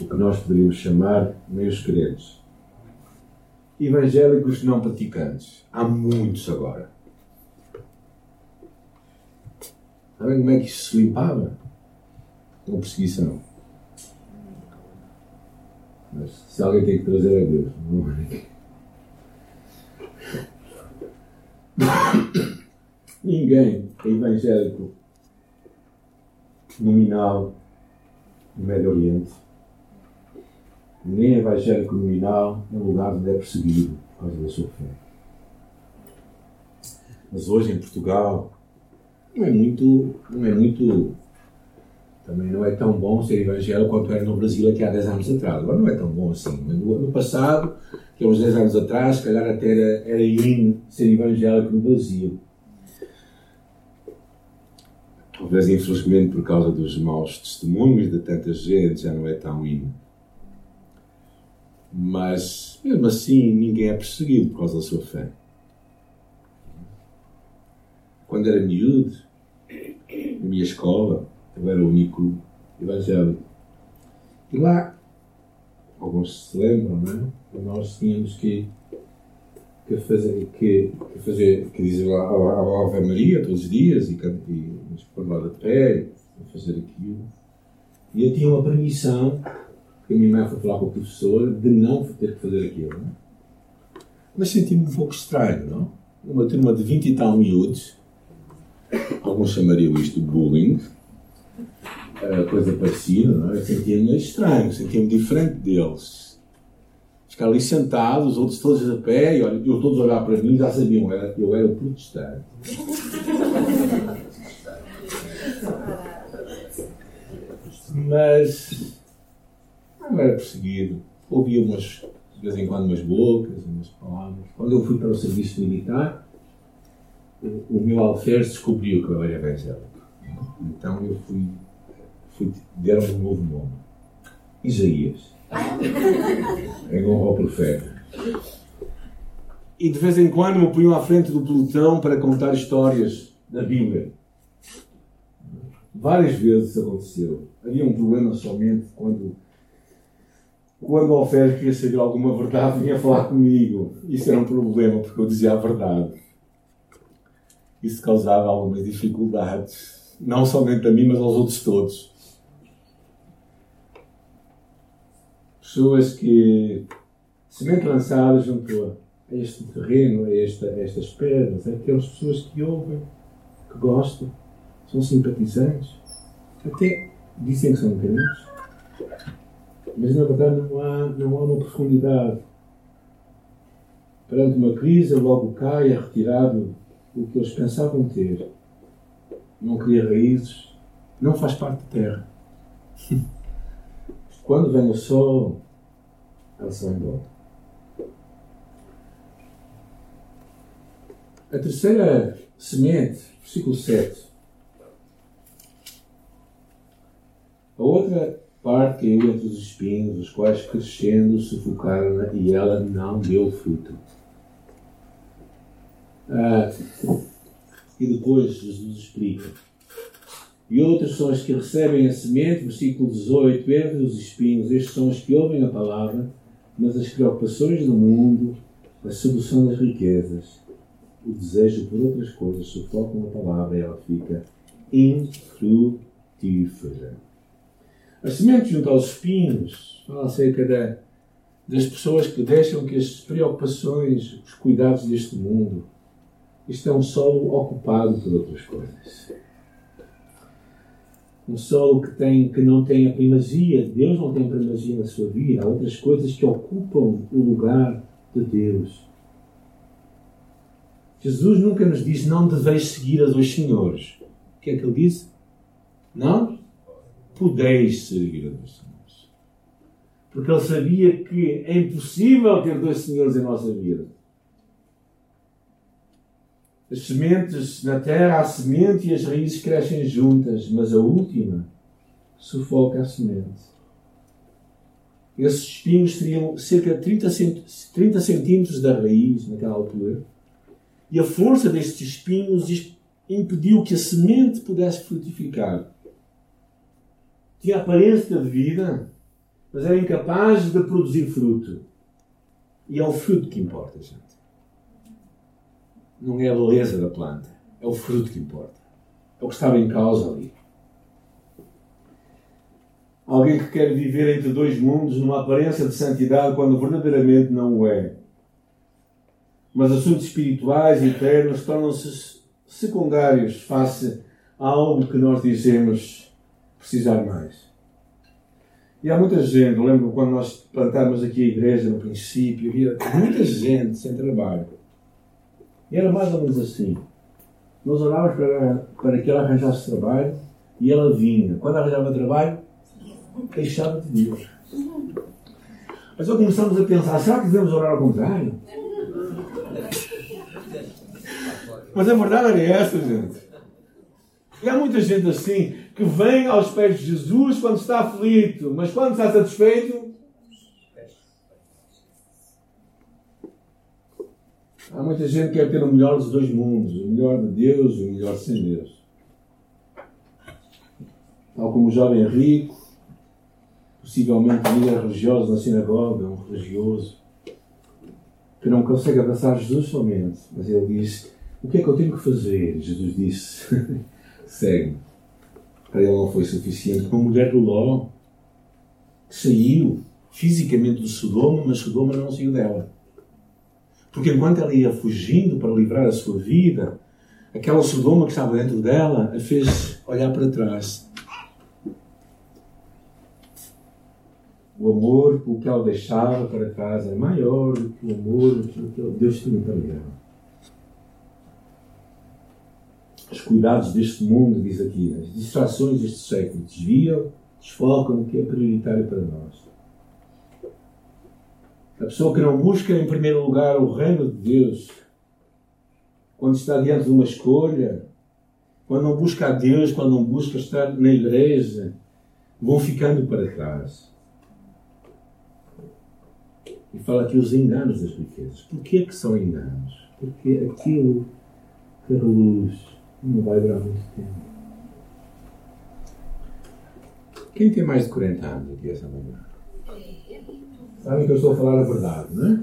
O 0.00 0.04
que 0.04 0.14
nós 0.14 0.38
poderíamos 0.40 0.76
chamar 0.76 1.34
meios 1.48 1.82
crentes. 1.82 2.44
Evangélicos 3.80 4.62
não 4.62 4.80
praticantes. 4.80 5.66
Há 5.72 5.84
muitos 5.84 6.46
agora. 6.50 6.90
Sabem 10.18 10.38
como 10.38 10.50
é 10.50 10.58
que 10.58 10.66
isso 10.66 10.90
se 10.90 10.96
limpava? 10.98 11.58
Com 12.66 12.78
perseguição. 12.78 13.40
Mas 16.12 16.30
se 16.30 16.62
alguém 16.62 16.84
tem 16.84 16.98
que 16.98 17.04
trazer 17.04 17.42
a 17.42 17.50
Deus, 17.50 17.72
não 17.90 18.10
é 18.10 18.47
Ninguém 23.22 23.88
é 24.04 24.08
evangélico 24.08 24.90
nominal 26.80 27.52
no 28.56 28.66
Médio 28.66 28.90
Oriente, 28.90 29.32
nem 31.04 31.34
é 31.34 31.38
evangélico 31.38 31.94
nominal 31.94 32.64
no 32.70 32.84
lugar 32.84 33.14
onde 33.14 33.30
é 33.30 33.34
perseguido 33.34 33.96
por 34.16 34.26
causa 34.26 34.42
da 34.42 34.48
sua 34.48 34.68
fé. 34.68 34.84
Mas 37.32 37.48
hoje 37.48 37.72
em 37.72 37.78
Portugal 37.78 38.52
não 39.34 39.44
é 39.44 39.50
muito, 39.50 40.14
não 40.30 40.46
é 40.46 40.54
muito 40.54 41.14
também 42.28 42.52
não 42.52 42.62
é 42.62 42.72
tão 42.72 42.92
bom 42.92 43.22
ser 43.22 43.40
evangélico 43.40 43.88
quanto 43.88 44.12
era 44.12 44.22
no 44.22 44.36
Brasil 44.36 44.68
aqui 44.68 44.84
há 44.84 44.90
10 44.90 45.06
anos 45.06 45.30
atrás. 45.30 45.62
Agora 45.62 45.78
não 45.78 45.88
é 45.88 45.94
tão 45.94 46.08
bom 46.08 46.30
assim. 46.30 46.56
No 46.58 47.10
passado, 47.10 47.74
que 48.18 48.24
há 48.24 48.28
uns 48.28 48.40
10 48.40 48.56
anos 48.56 48.76
atrás, 48.76 49.16
se 49.16 49.22
calhar 49.22 49.48
até 49.48 49.70
era, 49.70 50.08
era 50.08 50.22
in 50.22 50.80
ser 50.90 51.12
evangélico 51.12 51.72
no 51.72 51.80
Brasil. 51.80 52.40
Talvez, 55.32 55.68
infelizmente, 55.68 56.34
por 56.34 56.42
causa 56.42 56.72
dos 56.72 56.98
maus 56.98 57.38
testemunhos 57.38 58.10
de 58.10 58.18
tanta 58.18 58.52
gente, 58.52 59.02
já 59.02 59.14
não 59.14 59.28
é 59.28 59.34
tão 59.34 59.64
in. 59.64 59.88
Mas, 61.92 62.80
mesmo 62.82 63.06
assim, 63.06 63.54
ninguém 63.54 63.90
é 63.90 63.94
perseguido 63.94 64.50
por 64.50 64.58
causa 64.58 64.74
da 64.74 64.82
sua 64.82 65.00
fé. 65.00 65.30
Quando 68.26 68.48
era 68.48 68.60
miúdo, 68.66 69.16
na 70.40 70.44
minha 70.44 70.64
escola, 70.64 71.28
eu 71.56 71.70
era 71.70 71.80
o 71.80 71.88
único 71.88 72.34
evangélico. 72.82 73.42
E 74.52 74.58
lá, 74.58 74.97
alguns 76.00 76.50
se 76.50 76.58
lembram, 76.58 76.96
não 76.96 77.32
é? 77.54 77.60
Nós 77.62 77.98
tínhamos 77.98 78.36
que, 78.36 78.66
que 79.86 79.96
fazer, 79.98 80.48
que, 80.58 80.92
que 81.12 81.18
fazer, 81.20 81.70
que 81.70 81.82
dizer 81.82 82.12
a, 82.12 82.22
a 82.22 82.86
Ave 82.86 83.06
Maria 83.06 83.42
todos 83.42 83.62
os 83.64 83.70
dias 83.70 84.08
e, 84.08 84.14
e 84.14 84.78
nos 84.90 85.04
pôr 85.14 85.26
lá 85.28 85.40
de 85.40 85.54
pé, 85.58 86.06
fazer 86.52 86.72
aquilo. 86.72 87.24
E 88.14 88.26
eu 88.26 88.32
tinha 88.32 88.48
uma 88.48 88.62
permissão, 88.62 89.40
que 90.06 90.14
a 90.14 90.16
minha 90.16 90.30
mãe 90.30 90.48
foi 90.48 90.60
falar 90.60 90.78
com 90.78 90.86
o 90.86 90.90
professor, 90.90 91.52
de 91.54 91.68
não 91.68 92.04
ter 92.04 92.34
que 92.34 92.40
fazer 92.40 92.66
aquilo. 92.66 92.98
Não 92.98 93.06
é? 93.06 93.28
Mas 94.36 94.50
senti-me 94.50 94.86
um 94.86 94.94
pouco 94.94 95.12
estranho, 95.12 95.68
não? 95.68 95.92
Uma 96.24 96.46
turma 96.46 96.72
de 96.74 96.82
20 96.82 97.06
e 97.06 97.14
tal 97.14 97.36
miúdos, 97.36 97.96
alguns 99.22 99.50
chamariam 99.50 99.94
isto 99.94 100.20
de 100.20 100.26
bullying, 100.26 100.78
coisa 102.50 102.72
parecida, 102.72 103.32
não 103.32 103.52
é? 103.52 103.56
eu 103.56 103.64
sentia-me 103.64 104.16
estranho, 104.16 104.72
sentia-me 104.72 105.06
diferente 105.06 105.54
deles. 105.54 106.40
Ficar 107.28 107.46
ali 107.46 107.60
sentado, 107.60 108.26
os 108.26 108.36
outros 108.36 108.58
todos 108.58 108.90
a 108.90 108.96
pé, 108.96 109.38
e 109.38 109.42
olha, 109.42 109.62
eu 109.64 109.80
todos 109.80 109.98
olhar 109.98 110.24
para 110.24 110.36
mim 110.38 110.56
já 110.56 110.70
sabiam, 110.70 111.12
era, 111.12 111.34
eu 111.38 111.54
era 111.54 111.68
protestante. 111.68 112.44
Mas 117.94 118.98
não 120.00 120.18
era 120.18 120.36
perseguido. 120.36 121.02
Ouvia 121.30 121.62
umas, 121.62 122.04
de 122.34 122.40
vez 122.40 122.56
em 122.56 122.66
quando 122.66 122.86
umas 122.86 123.02
bocas, 123.02 123.64
umas 123.64 123.88
palavras. 123.88 124.44
Quando 124.56 124.72
eu 124.72 124.84
fui 124.84 124.98
para 124.98 125.08
o 125.08 125.14
serviço 125.14 125.60
militar, 125.60 126.26
o 127.42 127.80
meu 127.80 128.00
alferes 128.00 128.48
descobriu 128.48 129.06
que 129.06 129.12
eu 129.12 129.22
era 129.22 129.34
evangélico. 129.34 129.86
Então 130.60 131.04
eu 131.04 131.16
fui 131.26 131.46
deram 132.76 133.04
um 133.14 133.18
novo 133.18 133.42
nome. 133.42 133.72
Isaías. 134.62 135.32
em 136.90 137.06
honra 137.06 137.26
ao 137.26 137.34
profeta. 137.34 138.02
E 139.78 139.90
de 139.90 139.98
vez 139.98 140.18
em 140.18 140.28
quando 140.28 140.58
me 140.58 140.72
punham 140.72 140.94
à 140.94 141.00
frente 141.00 141.30
do 141.30 141.40
pelotão 141.40 142.00
para 142.00 142.16
contar 142.16 142.52
histórias 142.52 143.32
da 143.48 143.62
Bíblia. 143.62 144.12
Várias 145.94 146.34
vezes 146.34 146.70
isso 146.70 146.82
aconteceu. 146.82 147.48
Havia 147.64 147.84
um 147.84 147.92
problema 147.92 148.34
somente 148.34 148.86
quando, 148.94 149.36
quando 150.80 151.10
o 151.10 151.14
Alfredo 151.14 151.56
queria 151.56 151.72
saber 151.72 151.98
alguma 151.98 152.36
verdade, 152.36 152.80
vinha 152.80 152.98
falar 152.98 153.24
comigo. 153.24 153.94
Isso 154.08 154.30
era 154.30 154.38
um 154.38 154.44
problema, 154.44 155.00
porque 155.00 155.20
eu 155.20 155.26
dizia 155.26 155.52
a 155.52 155.56
verdade. 155.56 156.12
Isso 157.82 158.02
causava 158.02 158.48
algumas 158.48 158.84
dificuldades, 158.84 160.16
não 160.20 160.44
somente 160.44 160.86
a 160.86 160.90
mim, 160.90 161.06
mas 161.06 161.18
aos 161.18 161.34
outros 161.34 161.62
todos. 161.62 162.12
Pessoas 165.68 166.14
que, 166.14 166.86
semente 167.50 167.86
lançadas 167.86 168.46
junto 168.46 168.96
a 169.30 169.34
este 169.34 169.64
terreno, 169.64 170.24
a, 170.24 170.34
esta, 170.34 170.66
a 170.66 170.80
estas 170.80 171.08
pedras, 171.10 171.68
aquelas 171.68 172.08
pessoas 172.08 172.42
que 172.44 172.62
ouvem, 172.62 173.02
que 173.70 173.76
gostam, 173.76 174.32
são 174.86 175.02
simpatizantes, 175.02 175.94
até 176.64 177.10
dizem 177.36 177.72
que 177.72 177.80
são 177.80 177.98
crentes, 177.98 178.48
mas 179.94 180.16
na 180.16 180.24
verdade 180.24 180.56
não 180.56 180.80
há, 180.80 181.06
não 181.10 181.36
há 181.36 181.44
uma 181.44 181.58
profundidade. 181.58 182.38
Perante 184.26 184.56
uma 184.56 184.74
crise, 184.74 185.14
logo 185.14 185.52
cai, 185.52 185.92
é 185.92 185.98
retirado 185.98 186.74
o 187.14 187.26
que 187.26 187.38
eles 187.38 187.52
pensavam 187.52 188.08
ter. 188.08 188.50
Não 189.60 189.76
cria 189.76 190.04
raízes, 190.04 190.74
não 191.20 191.34
faz 191.34 191.54
parte 191.54 191.82
da 191.82 191.90
terra. 191.90 192.28
Quando 194.48 194.72
vem 194.72 194.88
o 194.88 194.94
sol, 194.94 195.60
ela 196.58 196.72
se 196.72 196.86
vai 196.86 196.94
embora. 196.94 197.20
A 201.52 201.58
terceira 201.58 202.38
semente, 202.56 203.24
versículo 203.42 203.74
7. 203.74 204.26
A 207.78 207.82
outra 207.82 208.40
parte 208.62 209.00
caiu 209.00 209.34
entre 209.34 209.48
os 209.48 209.58
espinhos, 209.58 210.18
os 210.18 210.30
quais 210.30 210.64
crescendo 210.64 211.38
sufocaram-na 211.40 212.32
e 212.32 212.54
ela 212.54 212.80
não 212.80 213.20
deu 213.20 213.52
fruto. 213.52 213.98
Ah, 216.30 216.72
e 218.00 218.06
depois 218.06 218.54
Jesus 218.54 218.96
explica 218.96 219.67
E 220.70 220.82
outros 220.82 221.16
são 221.16 221.32
os 221.32 221.42
que 221.42 221.52
recebem 221.52 222.06
a 222.06 222.12
semente, 222.12 222.64
versículo 222.64 223.10
18, 223.10 223.72
entre 223.72 223.96
os 223.96 224.18
espinhos. 224.18 224.70
Estes 224.70 224.92
são 224.92 225.08
os 225.08 225.20
que 225.20 225.34
ouvem 225.34 225.64
a 225.64 225.68
palavra, 225.68 226.30
mas 226.78 226.94
as 226.96 227.08
preocupações 227.08 227.86
do 227.86 227.94
mundo, 227.94 228.54
a 229.02 229.10
sedução 229.10 229.66
das 229.66 229.78
riquezas, 229.78 230.60
o 231.26 231.32
desejo 231.32 231.86
por 231.86 231.98
outras 232.00 232.30
coisas 232.32 232.66
sufocam 232.66 233.24
a 233.24 233.30
palavra 233.30 233.78
e 233.78 233.80
ela 233.80 233.96
fica 234.06 234.44
infrutífera. 234.92 235.98
A 238.22 238.30
semente 238.30 238.70
junto 238.70 238.90
aos 238.90 239.06
espinhos 239.06 240.04
fala 240.06 240.26
acerca 240.26 240.66
da, 240.66 240.98
das 241.66 241.86
pessoas 241.86 242.26
que 242.26 242.42
deixam 242.42 242.84
que 242.84 242.96
as 242.96 243.20
preocupações, 243.20 244.40
os 244.44 244.54
cuidados 244.54 245.06
deste 245.06 245.36
mundo, 245.36 245.86
um 246.94 247.02
solo 247.02 247.54
ocupado 247.54 248.20
por 248.20 248.34
outras 248.34 248.62
coisas. 248.62 249.32
Um 251.48 251.56
solo 251.56 252.02
que, 252.02 252.10
tem, 252.10 252.50
que 252.50 252.60
não 252.60 252.84
tem 252.84 253.06
a 253.06 253.12
primazia, 253.12 253.88
Deus 253.88 254.18
não 254.18 254.34
tem 254.34 254.48
primazia 254.48 254.98
na 254.98 255.06
sua 255.06 255.30
vida, 255.30 255.64
há 255.64 255.66
outras 255.66 255.96
coisas 255.96 256.32
que 256.34 256.44
ocupam 256.44 257.22
o 257.32 257.38
lugar 257.38 258.04
de 258.34 258.44
Deus. 258.44 259.08
Jesus 261.20 261.58
nunca 261.60 261.86
nos 261.86 262.04
diz 262.04 262.26
não 262.26 262.46
deveis 262.46 262.88
seguir 262.88 263.22
a 263.22 263.26
dois 263.26 263.52
senhores. 263.54 264.18
O 264.20 264.60
que 264.60 264.70
é 264.70 264.76
que 264.76 264.84
ele 264.84 264.92
disse? 264.92 265.28
Não 266.14 266.58
podeis 267.34 268.08
servir 268.08 268.48
a 268.48 268.50
dois 268.50 268.76
senhores. 268.76 269.30
Porque 270.30 270.50
ele 270.50 270.60
sabia 270.60 271.24
que 271.24 271.64
é 271.66 271.78
impossível 271.78 272.62
ter 272.62 272.78
dois 272.78 272.98
senhores 272.98 273.36
em 273.36 273.42
nossa 273.42 273.72
vida. 273.72 274.06
As 276.90 277.00
sementes 277.00 277.84
na 277.84 278.00
terra, 278.00 278.40
a 278.40 278.44
semente 278.44 279.08
e 279.08 279.14
as 279.14 279.24
raízes 279.24 279.60
crescem 279.60 280.06
juntas, 280.06 280.70
mas 280.70 280.94
a 280.94 280.98
última 280.98 281.66
sufoca 282.38 283.02
a 283.02 283.04
semente. 283.04 283.68
Esses 285.36 285.62
espinhos 285.62 286.18
teriam 286.18 286.56
cerca 286.56 286.94
de 286.94 287.00
30, 287.02 287.28
30 287.94 288.20
centímetros 288.20 288.80
da 288.80 288.98
raiz 289.00 289.46
naquela 289.46 289.74
altura. 289.74 290.22
E 291.10 291.20
a 291.20 291.24
força 291.24 291.70
destes 291.70 292.08
espinhos 292.08 292.96
impediu 293.28 293.82
que 293.84 293.94
a 293.94 293.98
semente 293.98 294.60
pudesse 294.60 295.04
frutificar. 295.04 295.92
Tinha 297.60 297.76
aparência 297.76 298.40
de 298.40 298.48
vida, 298.48 299.08
mas 299.72 299.84
era 299.84 299.96
incapaz 299.96 300.64
de 300.64 300.80
produzir 300.80 301.26
fruto. 301.26 301.80
E 302.88 302.98
é 302.98 303.06
o 303.06 303.12
fruto 303.12 303.48
que 303.48 303.60
importa, 303.60 303.98
gente. 304.02 304.37
Não 306.20 306.40
é 306.40 306.48
a 306.48 306.54
beleza 306.54 307.00
da 307.00 307.08
planta, 307.08 307.48
é 307.80 307.86
o 307.86 307.92
fruto 307.92 308.30
que 308.30 308.38
importa. 308.38 308.78
É 309.40 309.44
o 309.44 309.48
que 309.48 309.54
estava 309.54 309.78
em 309.78 309.88
causa 309.88 310.32
ali. 310.32 310.52
Alguém 313.26 313.58
que 313.58 313.70
quer 313.70 313.94
viver 313.94 314.38
entre 314.38 314.52
dois 314.52 314.80
mundos 314.80 315.18
numa 315.18 315.42
aparência 315.42 315.86
de 315.86 315.94
santidade 315.94 316.56
quando 316.56 316.80
verdadeiramente 316.80 317.52
não 317.52 317.78
o 317.78 317.86
é. 317.86 318.14
Mas 319.72 319.92
assuntos 319.92 320.24
espirituais 320.24 321.02
e 321.02 321.10
eternos 321.10 321.64
tornam-se 321.64 322.40
secundários 322.66 323.62
face 323.62 324.22
a 324.58 324.66
algo 324.66 325.06
que 325.06 325.18
nós 325.18 325.42
dizemos 325.42 326.34
precisar 326.78 327.24
mais. 327.24 327.68
E 329.02 329.10
há 329.10 329.18
muita 329.18 329.40
gente, 329.42 329.78
lembro 329.78 330.10
quando 330.10 330.30
nós 330.30 330.54
plantámos 330.72 331.22
aqui 331.22 331.44
a 331.44 331.48
igreja 331.48 331.88
no 331.88 332.00
princípio, 332.00 332.70
havia 332.70 332.96
muita 333.14 333.44
gente 333.44 333.96
sem 333.96 334.16
trabalho. 334.16 334.77
E 335.90 335.96
era 335.96 336.12
mais 336.12 336.32
ou 336.34 336.40
menos 336.40 336.58
assim. 336.58 336.96
Nós 337.84 338.00
orávamos 338.00 338.36
para, 338.36 338.86
para 339.00 339.22
que 339.22 339.30
ela 339.30 339.42
arranjasse 339.42 339.90
trabalho 339.90 340.34
e 340.80 340.92
ela 340.92 341.14
vinha. 341.14 341.56
Quando 341.58 341.76
arranjava 341.76 342.12
trabalho, 342.12 342.58
queixava 343.52 344.00
de 344.00 344.24
Deus. 344.24 344.48
Mas 346.16 346.26
só 346.26 346.36
começamos 346.36 346.80
a 346.80 346.84
pensar, 346.84 347.18
será 347.18 347.40
que 347.40 347.46
devemos 347.46 347.72
orar 347.72 347.92
ao 347.92 347.98
contrário? 347.98 348.54
Mas 351.94 352.08
a 352.08 352.14
verdade 352.14 352.60
é 352.60 352.70
essa, 352.70 352.98
gente. 352.98 353.48
E 354.62 354.68
há 354.68 354.76
muita 354.76 355.00
gente 355.00 355.28
assim 355.28 355.74
que 355.94 356.04
vem 356.04 356.46
aos 356.46 356.70
pés 356.72 356.98
de 356.98 357.06
Jesus 357.06 357.60
quando 357.60 357.76
está 357.76 358.00
aflito, 358.00 358.72
mas 358.74 358.92
quando 358.92 359.12
está 359.12 359.32
satisfeito. 359.32 360.08
Há 364.92 365.02
muita 365.02 365.28
gente 365.28 365.48
que 365.48 365.58
quer 365.58 365.70
ter 365.70 365.82
o 365.82 365.92
melhor 365.92 366.16
dos 366.16 366.30
dois 366.30 366.52
mundos, 366.52 366.94
o 366.94 367.08
melhor 367.08 367.42
de 367.42 367.48
Deus 367.48 367.96
e 367.96 368.04
o 368.04 368.12
melhor 368.12 368.36
sem 368.36 368.62
Deus. 368.64 369.02
Tal 371.54 371.72
como 371.72 371.88
o 371.88 371.90
jovem 371.90 372.26
rico, 372.26 372.74
possivelmente 374.00 374.70
líder 374.70 375.00
religioso 375.00 375.52
na 375.52 375.58
sinagoga, 375.58 376.26
um 376.26 376.36
religioso, 376.36 377.18
que 378.62 378.68
não 378.70 378.82
consegue 378.82 379.20
abraçar 379.20 379.58
Jesus 379.58 379.88
somente, 379.88 380.38
mas 380.56 380.68
ele 380.68 380.86
diz: 380.86 381.32
O 381.62 381.68
que 381.68 381.78
é 381.78 381.82
que 381.82 381.88
eu 381.88 381.96
tenho 381.96 382.16
que 382.16 382.24
fazer? 382.24 382.80
Jesus 382.80 383.14
disse: 383.14 384.00
Segue. 384.46 384.96
Para 385.90 386.02
ele 386.02 386.12
não 386.12 386.30
foi 386.30 386.44
suficiente. 386.44 387.06
Uma 387.06 387.24
mulher 387.24 387.52
do 387.52 387.58
Ló 387.58 388.06
que 389.28 389.36
saiu 389.36 390.00
fisicamente 390.30 391.02
do 391.02 391.08
Sodoma, 391.08 391.64
mas 391.66 391.78
Sodoma 391.78 392.16
não 392.16 392.30
saiu 392.30 392.52
dela. 392.52 392.90
Porque 394.18 394.32
enquanto 394.32 394.60
ela 394.60 394.74
ia 394.74 394.92
fugindo 394.92 395.60
para 395.60 395.70
livrar 395.70 396.04
a 396.04 396.10
sua 396.10 396.40
vida, 396.40 396.98
aquela 397.54 397.80
Sodoma 397.84 398.26
que 398.26 398.32
estava 398.32 398.56
dentro 398.56 398.82
dela 398.82 399.32
a 399.32 399.38
fez 399.38 400.02
olhar 400.08 400.32
para 400.32 400.48
trás 400.48 401.08
o 404.76 404.90
amor 404.90 405.38
pelo 405.38 405.60
que 405.60 405.68
ela 405.68 405.84
deixava 405.84 406.48
para 406.48 406.68
trás 406.70 407.06
era 407.06 407.14
maior 407.14 407.74
do 407.74 407.90
que 407.90 408.06
o 408.06 408.12
amor 408.12 408.62
que 408.66 409.02
Deus 409.20 409.38
tinha 409.38 409.60
para 409.60 409.74
ela. 409.74 410.18
Os 413.30 413.40
cuidados 413.40 413.92
deste 413.92 414.24
mundo, 414.24 414.60
diz 414.60 414.80
aqui, 414.80 415.14
as 415.16 415.32
distrações 415.32 416.00
deste 416.00 416.28
século 416.28 416.64
desviam, 416.64 417.26
desfocam 417.60 418.22
o 418.22 418.24
que 418.24 418.40
é 418.40 418.44
prioritário 418.44 419.06
para 419.06 419.20
nós. 419.20 419.67
A 422.00 422.04
pessoa 422.04 422.32
que 422.32 422.40
não 422.40 422.56
busca 422.56 422.92
em 422.92 423.06
primeiro 423.06 423.44
lugar 423.44 423.76
o 423.76 423.92
reino 423.92 424.30
de 424.30 424.36
Deus, 424.36 424.88
quando 426.36 426.54
está 426.54 426.80
diante 426.80 427.04
de 427.04 427.10
uma 427.10 427.24
escolha, 427.24 428.06
quando 428.86 429.02
não 429.02 429.16
busca 429.16 429.48
a 429.48 429.52
Deus, 429.52 429.90
quando 429.90 430.10
não 430.10 430.24
busca 430.24 430.58
estar 430.58 430.92
na 430.96 431.08
igreja, 431.10 431.92
vão 432.62 432.78
ficando 432.78 433.26
para 433.26 433.50
trás. 433.50 434.14
E 436.94 436.98
fala 437.00 437.22
aqui 437.22 437.36
os 437.36 437.52
enganos 437.52 438.00
das 438.00 438.12
riquezas. 438.12 438.60
Porquê 438.62 439.04
que 439.04 439.14
são 439.14 439.36
enganos? 439.36 440.08
Porque 440.20 440.70
aquilo 440.70 441.26
que 442.06 442.14
reluz 442.14 442.78
não 443.22 443.42
vai 443.42 443.60
durar 443.60 443.80
muito 443.80 444.00
tempo. 444.14 444.48
Quem 447.54 447.72
tem 447.72 447.84
mais 447.84 448.04
de 448.04 448.10
40 448.10 448.46
anos 448.46 448.72
aqui 448.72 448.88
essa 448.88 449.08
manhã? 449.08 449.47
Sabem 451.08 451.24
que 451.24 451.32
eu 451.32 451.36
estou 451.36 451.52
a 451.54 451.56
falar 451.56 451.80
a 451.80 451.84
verdade, 451.84 452.34
não 452.34 452.52
é? 452.52 452.60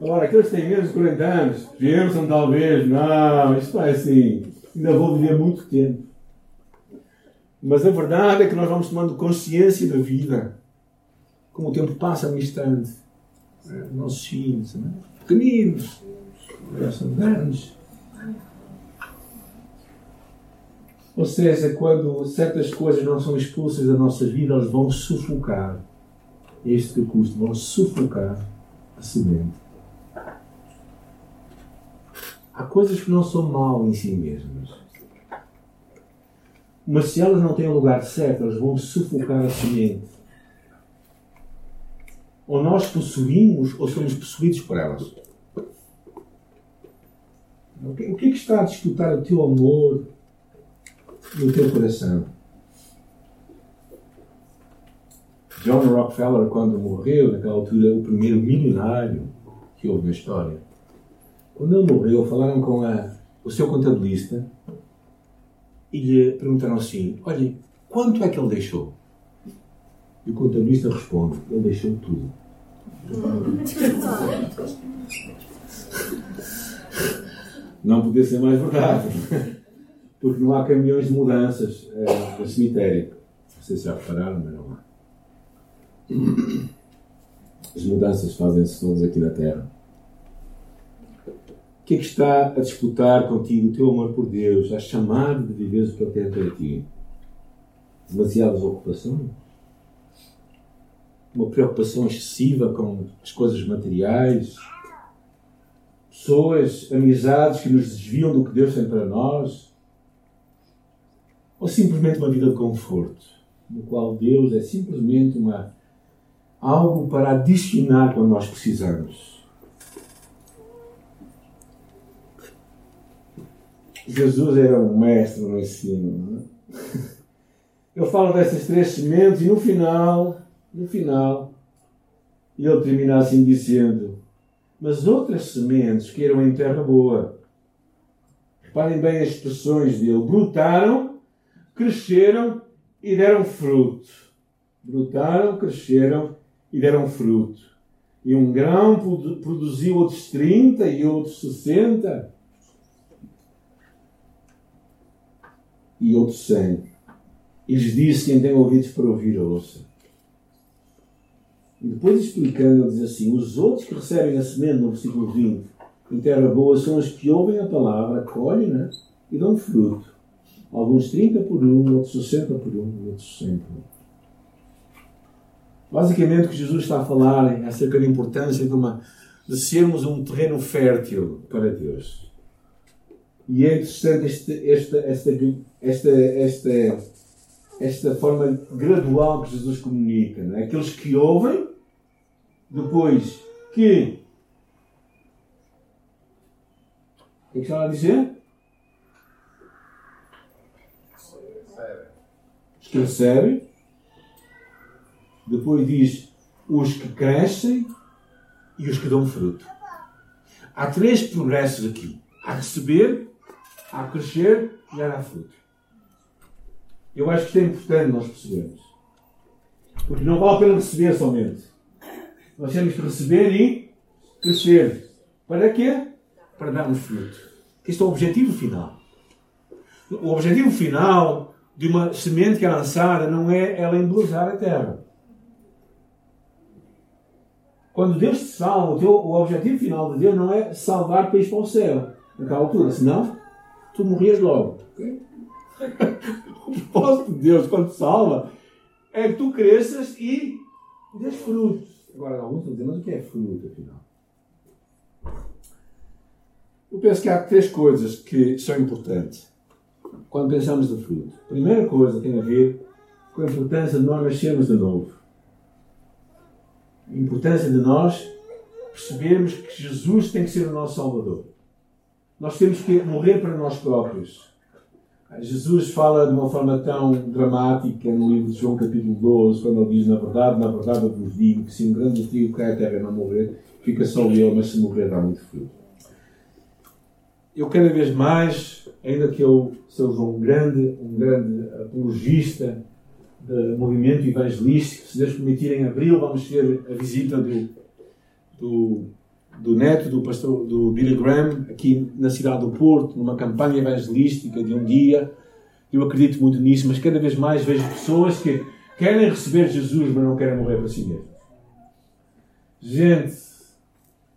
Agora, 0.00 0.24
aqueles 0.24 0.48
que 0.48 0.56
têm 0.56 0.70
menos 0.70 0.88
de 0.88 0.94
40 0.94 1.22
anos 1.22 1.62
pensam 1.78 2.26
talvez, 2.26 2.88
não, 2.88 3.58
isto 3.58 3.72
vai 3.74 3.90
assim, 3.90 4.42
ainda 4.74 4.92
vou 4.94 5.18
viver 5.18 5.38
muito 5.38 5.66
tempo. 5.66 6.02
Mas 7.62 7.84
a 7.84 7.90
verdade 7.90 8.44
é 8.44 8.48
que 8.48 8.54
nós 8.54 8.70
vamos 8.70 8.88
tomando 8.88 9.16
consciência 9.16 9.86
da 9.86 9.98
vida. 9.98 10.56
Como 11.52 11.68
o 11.68 11.72
tempo 11.72 11.94
passa 11.96 12.30
num 12.30 12.38
instante 12.38 12.90
nossos 13.92 14.24
filhos, 14.24 14.74
né? 14.74 14.90
pequeninos, 15.20 16.02
já 16.78 16.90
são 16.90 17.10
grandes. 17.10 17.76
Ou 21.14 21.26
seja, 21.26 21.74
quando 21.74 22.24
certas 22.24 22.72
coisas 22.72 23.04
não 23.04 23.20
são 23.20 23.36
expulsas 23.36 23.86
da 23.86 23.92
nossa 23.92 24.24
vida, 24.26 24.54
elas 24.54 24.70
vão 24.70 24.90
sufocar. 24.90 25.91
Este 26.64 26.94
que 26.94 27.06
custa, 27.06 27.38
vão 27.38 27.54
sufocar 27.54 28.38
a 28.96 29.02
semente. 29.02 29.60
Há 32.54 32.64
coisas 32.64 33.00
que 33.00 33.10
não 33.10 33.24
são 33.24 33.50
mal 33.50 33.86
em 33.86 33.94
si 33.94 34.12
mesmas. 34.12 34.70
Mas 36.86 37.06
se 37.06 37.20
elas 37.20 37.42
não 37.42 37.54
têm 37.54 37.68
o 37.68 37.74
lugar 37.74 38.02
certo, 38.02 38.42
elas 38.42 38.58
vão 38.58 38.76
sufocar 38.76 39.44
a 39.44 39.50
semente 39.50 40.12
ou 42.52 42.62
nós 42.62 42.86
possuímos 42.90 43.78
ou 43.80 43.88
somos 43.88 44.12
possuídos 44.12 44.60
por 44.60 44.76
elas? 44.76 45.14
O 47.82 47.94
que, 47.94 48.12
o 48.12 48.16
que, 48.16 48.26
é 48.26 48.30
que 48.30 48.36
está 48.36 48.60
a 48.60 48.64
disputar 48.64 49.18
o 49.18 49.22
teu 49.22 49.42
amor 49.42 50.06
e 51.38 51.44
o 51.44 51.52
teu 51.52 51.70
coração? 51.72 52.26
John 55.64 55.80
Rockefeller, 55.80 56.48
quando 56.48 56.78
morreu, 56.78 57.32
naquela 57.32 57.54
altura, 57.54 57.94
o 57.94 58.02
primeiro 58.02 58.40
milionário 58.40 59.28
que 59.76 59.88
houve 59.88 60.06
na 60.06 60.10
história, 60.10 60.58
quando 61.54 61.78
ele 61.78 61.92
morreu, 61.92 62.26
falaram 62.26 62.60
com 62.60 62.82
a, 62.82 63.12
o 63.44 63.50
seu 63.50 63.68
contabilista 63.68 64.44
e 65.92 66.00
lhe 66.00 66.32
perguntaram 66.32 66.74
assim: 66.74 67.20
Olha, 67.24 67.54
quanto 67.88 68.24
é 68.24 68.28
que 68.28 68.38
ele 68.38 68.48
deixou? 68.48 68.94
E 70.26 70.30
o 70.30 70.34
contabilista 70.34 70.90
responde: 70.90 71.38
Ele 71.50 71.60
deixou 71.60 71.96
tudo. 71.96 72.32
Não 77.84 78.02
podia 78.02 78.24
ser 78.24 78.38
mais 78.38 78.60
verdade. 78.60 79.08
Porque 80.20 80.40
não 80.40 80.54
há 80.54 80.64
caminhões 80.64 81.08
de 81.08 81.12
mudanças 81.12 81.90
é, 81.92 82.38
no 82.38 82.46
cemitério. 82.46 83.10
Não 83.56 83.62
sei 83.62 83.76
se 83.76 83.84
já 83.84 83.94
repararam, 83.94 84.38
mas 84.38 84.54
não 84.54 84.72
há. 84.72 84.91
As 87.74 87.84
mudanças 87.84 88.36
fazem-se 88.36 88.80
todas 88.80 89.02
aqui 89.02 89.18
na 89.18 89.30
Terra. 89.30 89.70
O 91.26 91.84
que 91.84 91.94
é 91.94 91.98
que 91.98 92.04
está 92.04 92.46
a 92.46 92.60
disputar 92.60 93.28
contigo 93.28 93.68
o 93.68 93.72
teu 93.72 93.90
amor 93.90 94.12
por 94.12 94.26
Deus, 94.28 94.72
a 94.72 94.78
chamar 94.78 95.42
de 95.42 95.52
viver 95.52 95.82
o 95.84 95.96
que 95.96 96.02
Ele 96.02 96.12
tem 96.12 96.30
para 96.30 96.50
ti? 96.56 96.84
Demasiadas 98.08 98.62
ocupações? 98.62 99.30
Uma 101.34 101.50
preocupação 101.50 102.06
excessiva 102.06 102.72
com 102.72 103.06
as 103.22 103.32
coisas 103.32 103.66
materiais? 103.66 104.56
Pessoas, 106.10 106.92
amizades 106.92 107.62
que 107.62 107.70
nos 107.70 107.88
desviam 107.88 108.32
do 108.32 108.44
que 108.44 108.54
Deus 108.54 108.74
tem 108.74 108.84
para 108.84 109.06
nós? 109.06 109.72
Ou 111.58 111.66
simplesmente 111.66 112.18
uma 112.18 112.30
vida 112.30 112.50
de 112.50 112.54
conforto, 112.54 113.24
no 113.68 113.82
qual 113.84 114.16
Deus 114.16 114.52
é 114.52 114.60
simplesmente 114.60 115.38
uma, 115.38 115.74
algo 116.62 117.08
para 117.08 117.32
adicionar 117.32 118.14
quando 118.14 118.28
nós 118.28 118.46
precisamos? 118.48 119.42
Jesus 124.06 124.56
era 124.56 124.78
um 124.78 124.96
mestre 124.96 125.42
no 125.42 125.58
ensino. 125.58 126.48
É? 126.72 127.12
Ele 127.94 128.06
fala 128.06 128.32
dessas 128.32 128.66
três 128.66 128.88
sementes 128.88 129.42
e 129.42 129.46
no 129.46 129.60
final, 129.60 130.40
no 130.72 130.88
final, 130.88 131.52
ele 132.58 132.80
termina 132.80 133.18
assim 133.18 133.44
dizendo: 133.44 134.18
Mas 134.80 135.06
outras 135.06 135.44
sementes 135.52 136.08
que 136.08 136.24
eram 136.24 136.42
em 136.42 136.54
terra 136.54 136.82
boa. 136.82 137.38
Reparem 138.62 138.98
bem 138.98 139.18
as 139.18 139.28
expressões 139.28 140.00
dele: 140.00 140.24
brotaram, 140.24 141.18
cresceram 141.74 142.62
e 143.02 143.14
deram 143.14 143.44
fruto. 143.44 144.08
Brotaram, 144.82 145.58
cresceram 145.58 146.34
e 146.72 146.80
deram 146.80 147.08
fruto. 147.08 147.60
E 148.24 148.34
um 148.34 148.52
grão 148.52 148.98
produziu 149.42 149.96
outros 149.96 150.30
30 150.30 150.88
e 150.88 151.04
outros 151.04 151.40
60 151.40 152.32
e 156.00 156.16
outros 156.16 156.46
cem. 156.46 156.84
E 157.68 157.74
lhes 157.74 157.94
disse: 157.94 158.26
Quem 158.26 158.40
tem 158.40 158.52
ouvidos 158.52 158.88
para 158.88 159.04
ouvir, 159.04 159.38
ouça. 159.38 159.80
E 161.80 161.86
depois 161.88 162.22
explicando, 162.22 162.84
ele 162.84 162.92
diz 162.92 163.02
assim: 163.02 163.36
Os 163.36 163.58
outros 163.58 163.86
que 163.86 163.94
recebem 163.94 164.38
a 164.38 164.42
semente, 164.42 164.80
no 164.80 164.90
versículo 164.90 165.32
20, 165.32 165.64
em 166.12 166.20
terra 166.20 166.48
boa, 166.48 166.76
são 166.76 166.98
os 166.98 167.10
que 167.12 167.30
ouvem 167.30 167.58
a 167.58 167.66
palavra, 167.66 168.22
colhem 168.22 168.68
né, 168.68 168.90
e 169.30 169.38
dão 169.38 169.56
fruto. 169.56 170.12
Alguns 170.72 171.10
30 171.10 171.40
por 171.40 171.62
um, 171.62 171.96
outros 171.96 172.12
60 172.12 172.54
por 172.54 172.74
um, 172.74 173.08
outros 173.08 173.38
100 173.38 173.58
por 173.58 173.76
um. 173.76 174.01
Basicamente, 175.92 176.46
o 176.46 176.48
que 176.48 176.56
Jesus 176.56 176.84
está 176.84 177.02
a 177.02 177.04
falar 177.04 177.52
é 177.52 177.66
acerca 177.66 178.00
da 178.00 178.06
importância 178.06 178.64
de, 178.64 178.72
uma, 178.72 179.02
de 179.46 179.58
sermos 179.58 180.06
um 180.06 180.24
terreno 180.24 180.58
fértil 180.58 181.42
para 181.50 181.70
Deus. 181.70 182.32
E 183.46 183.66
é 183.66 183.74
interessante 183.74 184.24
este, 184.24 184.70
esta, 184.70 184.96
esta, 185.00 185.30
esta, 185.82 186.10
esta, 186.10 186.98
esta 187.78 188.14
forma 188.14 188.58
gradual 188.70 189.42
que 189.42 189.50
Jesus 189.50 189.80
comunica. 189.80 190.42
Não 190.42 190.56
é? 190.56 190.64
Aqueles 190.64 190.96
que 190.96 191.14
ouvem, 191.14 191.68
depois 192.70 193.38
que. 193.74 194.18
O 197.50 197.52
que 197.52 197.58
é 197.58 197.60
que 197.60 197.60
estava 197.60 197.84
a 197.84 197.88
dizer? 197.88 198.30
Os 202.80 202.88
que 202.88 202.98
recebem. 202.98 203.71
Depois 205.52 205.86
diz 205.86 206.32
os 206.66 206.94
que 206.94 207.08
crescem 207.08 207.86
e 208.78 208.88
os 208.88 208.96
que 208.96 209.06
dão 209.06 209.26
fruto. 209.26 209.66
Há 210.74 210.86
três 210.86 211.24
progressos 211.24 211.90
aqui: 211.90 212.18
a 212.46 212.54
receber, 212.54 213.28
a 213.92 214.04
crescer 214.04 214.78
e 214.96 215.02
a 215.02 215.08
dar 215.08 215.22
fruto. 215.22 215.54
Eu 217.14 217.30
acho 217.30 217.52
que 217.52 217.58
isto 217.58 217.58
é 217.58 217.64
importante 217.64 218.12
nós 218.12 218.26
percebermos. 218.28 218.80
Porque 220.08 220.24
não 220.24 220.40
vale 220.40 220.56
a 220.56 220.58
pena 220.60 220.74
receber 220.76 221.14
somente. 221.14 221.64
Nós 222.58 222.72
temos 222.72 222.94
que 222.94 223.02
receber 223.02 223.52
e 223.52 223.94
crescer. 224.40 225.10
Para 225.46 225.68
quê? 225.68 226.08
Para 226.58 226.70
darmos 226.70 226.98
fruto. 227.00 227.38
Este 227.86 228.00
é 228.00 228.06
o 228.06 228.08
objetivo 228.08 228.54
final. 228.54 228.98
O 230.10 230.30
objetivo 230.30 230.70
final 230.70 231.54
de 231.76 231.88
uma 231.88 232.14
semente 232.14 232.58
que 232.58 232.64
é 232.64 232.70
lançada 232.70 233.30
não 233.30 233.50
é 233.50 233.78
ela 233.78 233.98
embelezar 233.98 234.48
a 234.48 234.56
terra. 234.56 235.01
Quando 237.92 238.18
Deus 238.18 238.38
te 238.38 238.44
salva, 238.44 238.94
o, 238.94 238.98
teu, 238.98 239.10
o 239.10 239.34
objetivo 239.34 239.78
final 239.78 240.14
de 240.14 240.20
Deus 240.20 240.34
não 240.34 240.52
é 240.52 240.72
salvar 240.72 241.30
para 241.30 241.38
ir 241.38 241.48
para 241.48 241.58
o 241.58 241.66
céu. 241.66 242.10
Naquela 242.38 242.60
altura. 242.60 242.90
Senão, 242.90 243.36
tu 243.94 244.04
morrias 244.04 244.40
logo. 244.40 244.78
Okay? 244.94 245.20
o 246.66 246.72
propósito 246.72 247.32
de 247.32 247.38
Deus, 247.40 247.66
quando 247.66 247.90
te 247.90 247.96
salva, 247.96 248.50
é 249.12 249.28
que 249.28 249.34
tu 249.34 249.52
cresças 249.52 250.18
e 250.18 250.58
dês 251.20 251.36
frutos. 251.36 251.88
Agora, 252.14 252.40
alguns 252.40 252.64
vão 252.64 252.72
dizer, 252.72 252.84
mas 252.84 252.96
o 252.98 253.02
que 253.02 253.10
é 253.10 253.22
fruto, 253.22 253.66
afinal? 253.66 254.02
Eu 256.90 256.98
penso 256.98 257.22
que 257.22 257.28
há 257.28 257.42
três 257.42 257.70
coisas 257.70 258.16
que 258.16 258.58
são 258.58 258.78
importantes 258.78 259.50
quando 260.28 260.50
pensamos 260.50 260.90
no 260.90 261.00
fruto. 261.00 261.32
A 261.46 261.52
primeira 261.52 261.86
coisa 261.86 262.20
tem 262.20 262.38
a 262.38 262.42
ver 262.42 262.86
com 263.34 263.42
a 263.42 263.46
importância 263.46 263.98
de 263.98 264.04
nós 264.04 264.22
nascermos 264.22 264.66
de 264.66 264.74
novo. 264.74 265.12
A 267.12 267.18
importância 267.18 267.70
de 267.70 267.76
nós 267.76 268.26
percebermos 268.90 269.54
que 269.54 269.82
Jesus 269.82 270.32
tem 270.32 270.44
que 270.44 270.50
ser 270.50 270.68
o 270.68 270.72
nosso 270.72 270.96
Salvador. 270.96 271.44
Nós 272.40 272.58
temos 272.58 272.80
que 272.80 273.02
morrer 273.02 273.40
para 273.40 273.56
nós 273.56 273.78
próprios. 273.78 274.50
Jesus 275.40 275.90
fala 275.92 276.26
de 276.26 276.32
uma 276.32 276.48
forma 276.48 276.78
tão 276.78 277.12
dramática 277.12 278.10
no 278.10 278.34
livro 278.34 278.50
de 278.50 278.58
João, 278.58 278.76
capítulo 278.76 279.14
12, 279.14 279.62
quando 279.62 279.82
ele 279.82 279.98
diz: 279.98 280.06
Na 280.06 280.16
verdade, 280.16 280.60
na 280.60 280.68
verdade, 280.68 281.04
eu 281.04 281.10
vos 281.10 281.34
digo 281.34 281.64
que 281.64 281.72
se 281.72 281.86
um 281.86 281.92
grande 281.94 282.26
trigo 282.26 282.54
cai 282.54 282.72
à 282.72 282.76
terra 282.76 282.98
e 282.98 283.02
não 283.02 283.12
morrer, 283.12 283.60
fica 283.80 284.04
só 284.04 284.30
ele, 284.30 284.54
mas 284.54 284.66
se 284.66 284.80
morrer, 284.80 285.08
dá 285.08 285.20
muito 285.20 285.40
fruto. 285.40 285.70
Eu, 287.56 287.68
cada 287.68 287.88
vez 287.90 288.14
mais, 288.14 288.88
ainda 289.04 289.28
que 289.28 289.42
eu 289.42 289.72
seja 289.88 290.20
um 290.20 290.38
grande, 290.38 290.98
um 291.00 291.14
grande 291.14 291.68
apologista 291.82 292.82
do 293.46 293.78
movimento 293.78 294.26
evangelístico, 294.26 295.08
se 295.08 295.18
Deus 295.18 295.32
permitir, 295.34 295.72
em 295.72 295.84
abril 295.84 296.20
vamos 296.20 296.48
ter 296.48 296.80
a 296.88 296.94
visita 296.94 297.36
do, 297.36 297.68
do 298.60 299.06
do 299.60 299.76
neto 299.76 300.08
do 300.08 300.22
pastor 300.22 300.66
do 300.66 300.90
Billy 300.92 301.14
Graham 301.14 301.66
aqui 301.70 302.10
na 302.16 302.30
cidade 302.30 302.60
do 302.60 302.70
Porto, 302.70 303.16
numa 303.16 303.36
campanha 303.36 303.78
evangelística 303.78 304.62
de 304.62 304.74
um 304.74 304.84
dia. 304.84 305.32
Eu 305.92 306.02
acredito 306.02 306.40
muito 306.40 306.58
nisso, 306.60 306.88
mas 306.88 306.98
cada 306.98 307.18
vez 307.18 307.36
mais 307.36 307.64
vejo 307.64 307.86
pessoas 307.88 308.40
que 308.40 308.64
querem 308.96 309.28
receber 309.28 309.68
Jesus, 309.68 310.12
mas 310.12 310.24
não 310.24 310.36
querem 310.36 310.56
morrer 310.56 310.78
para 310.78 310.88
si 310.88 311.02
mesmos. 311.02 311.26
Gente, 312.80 313.36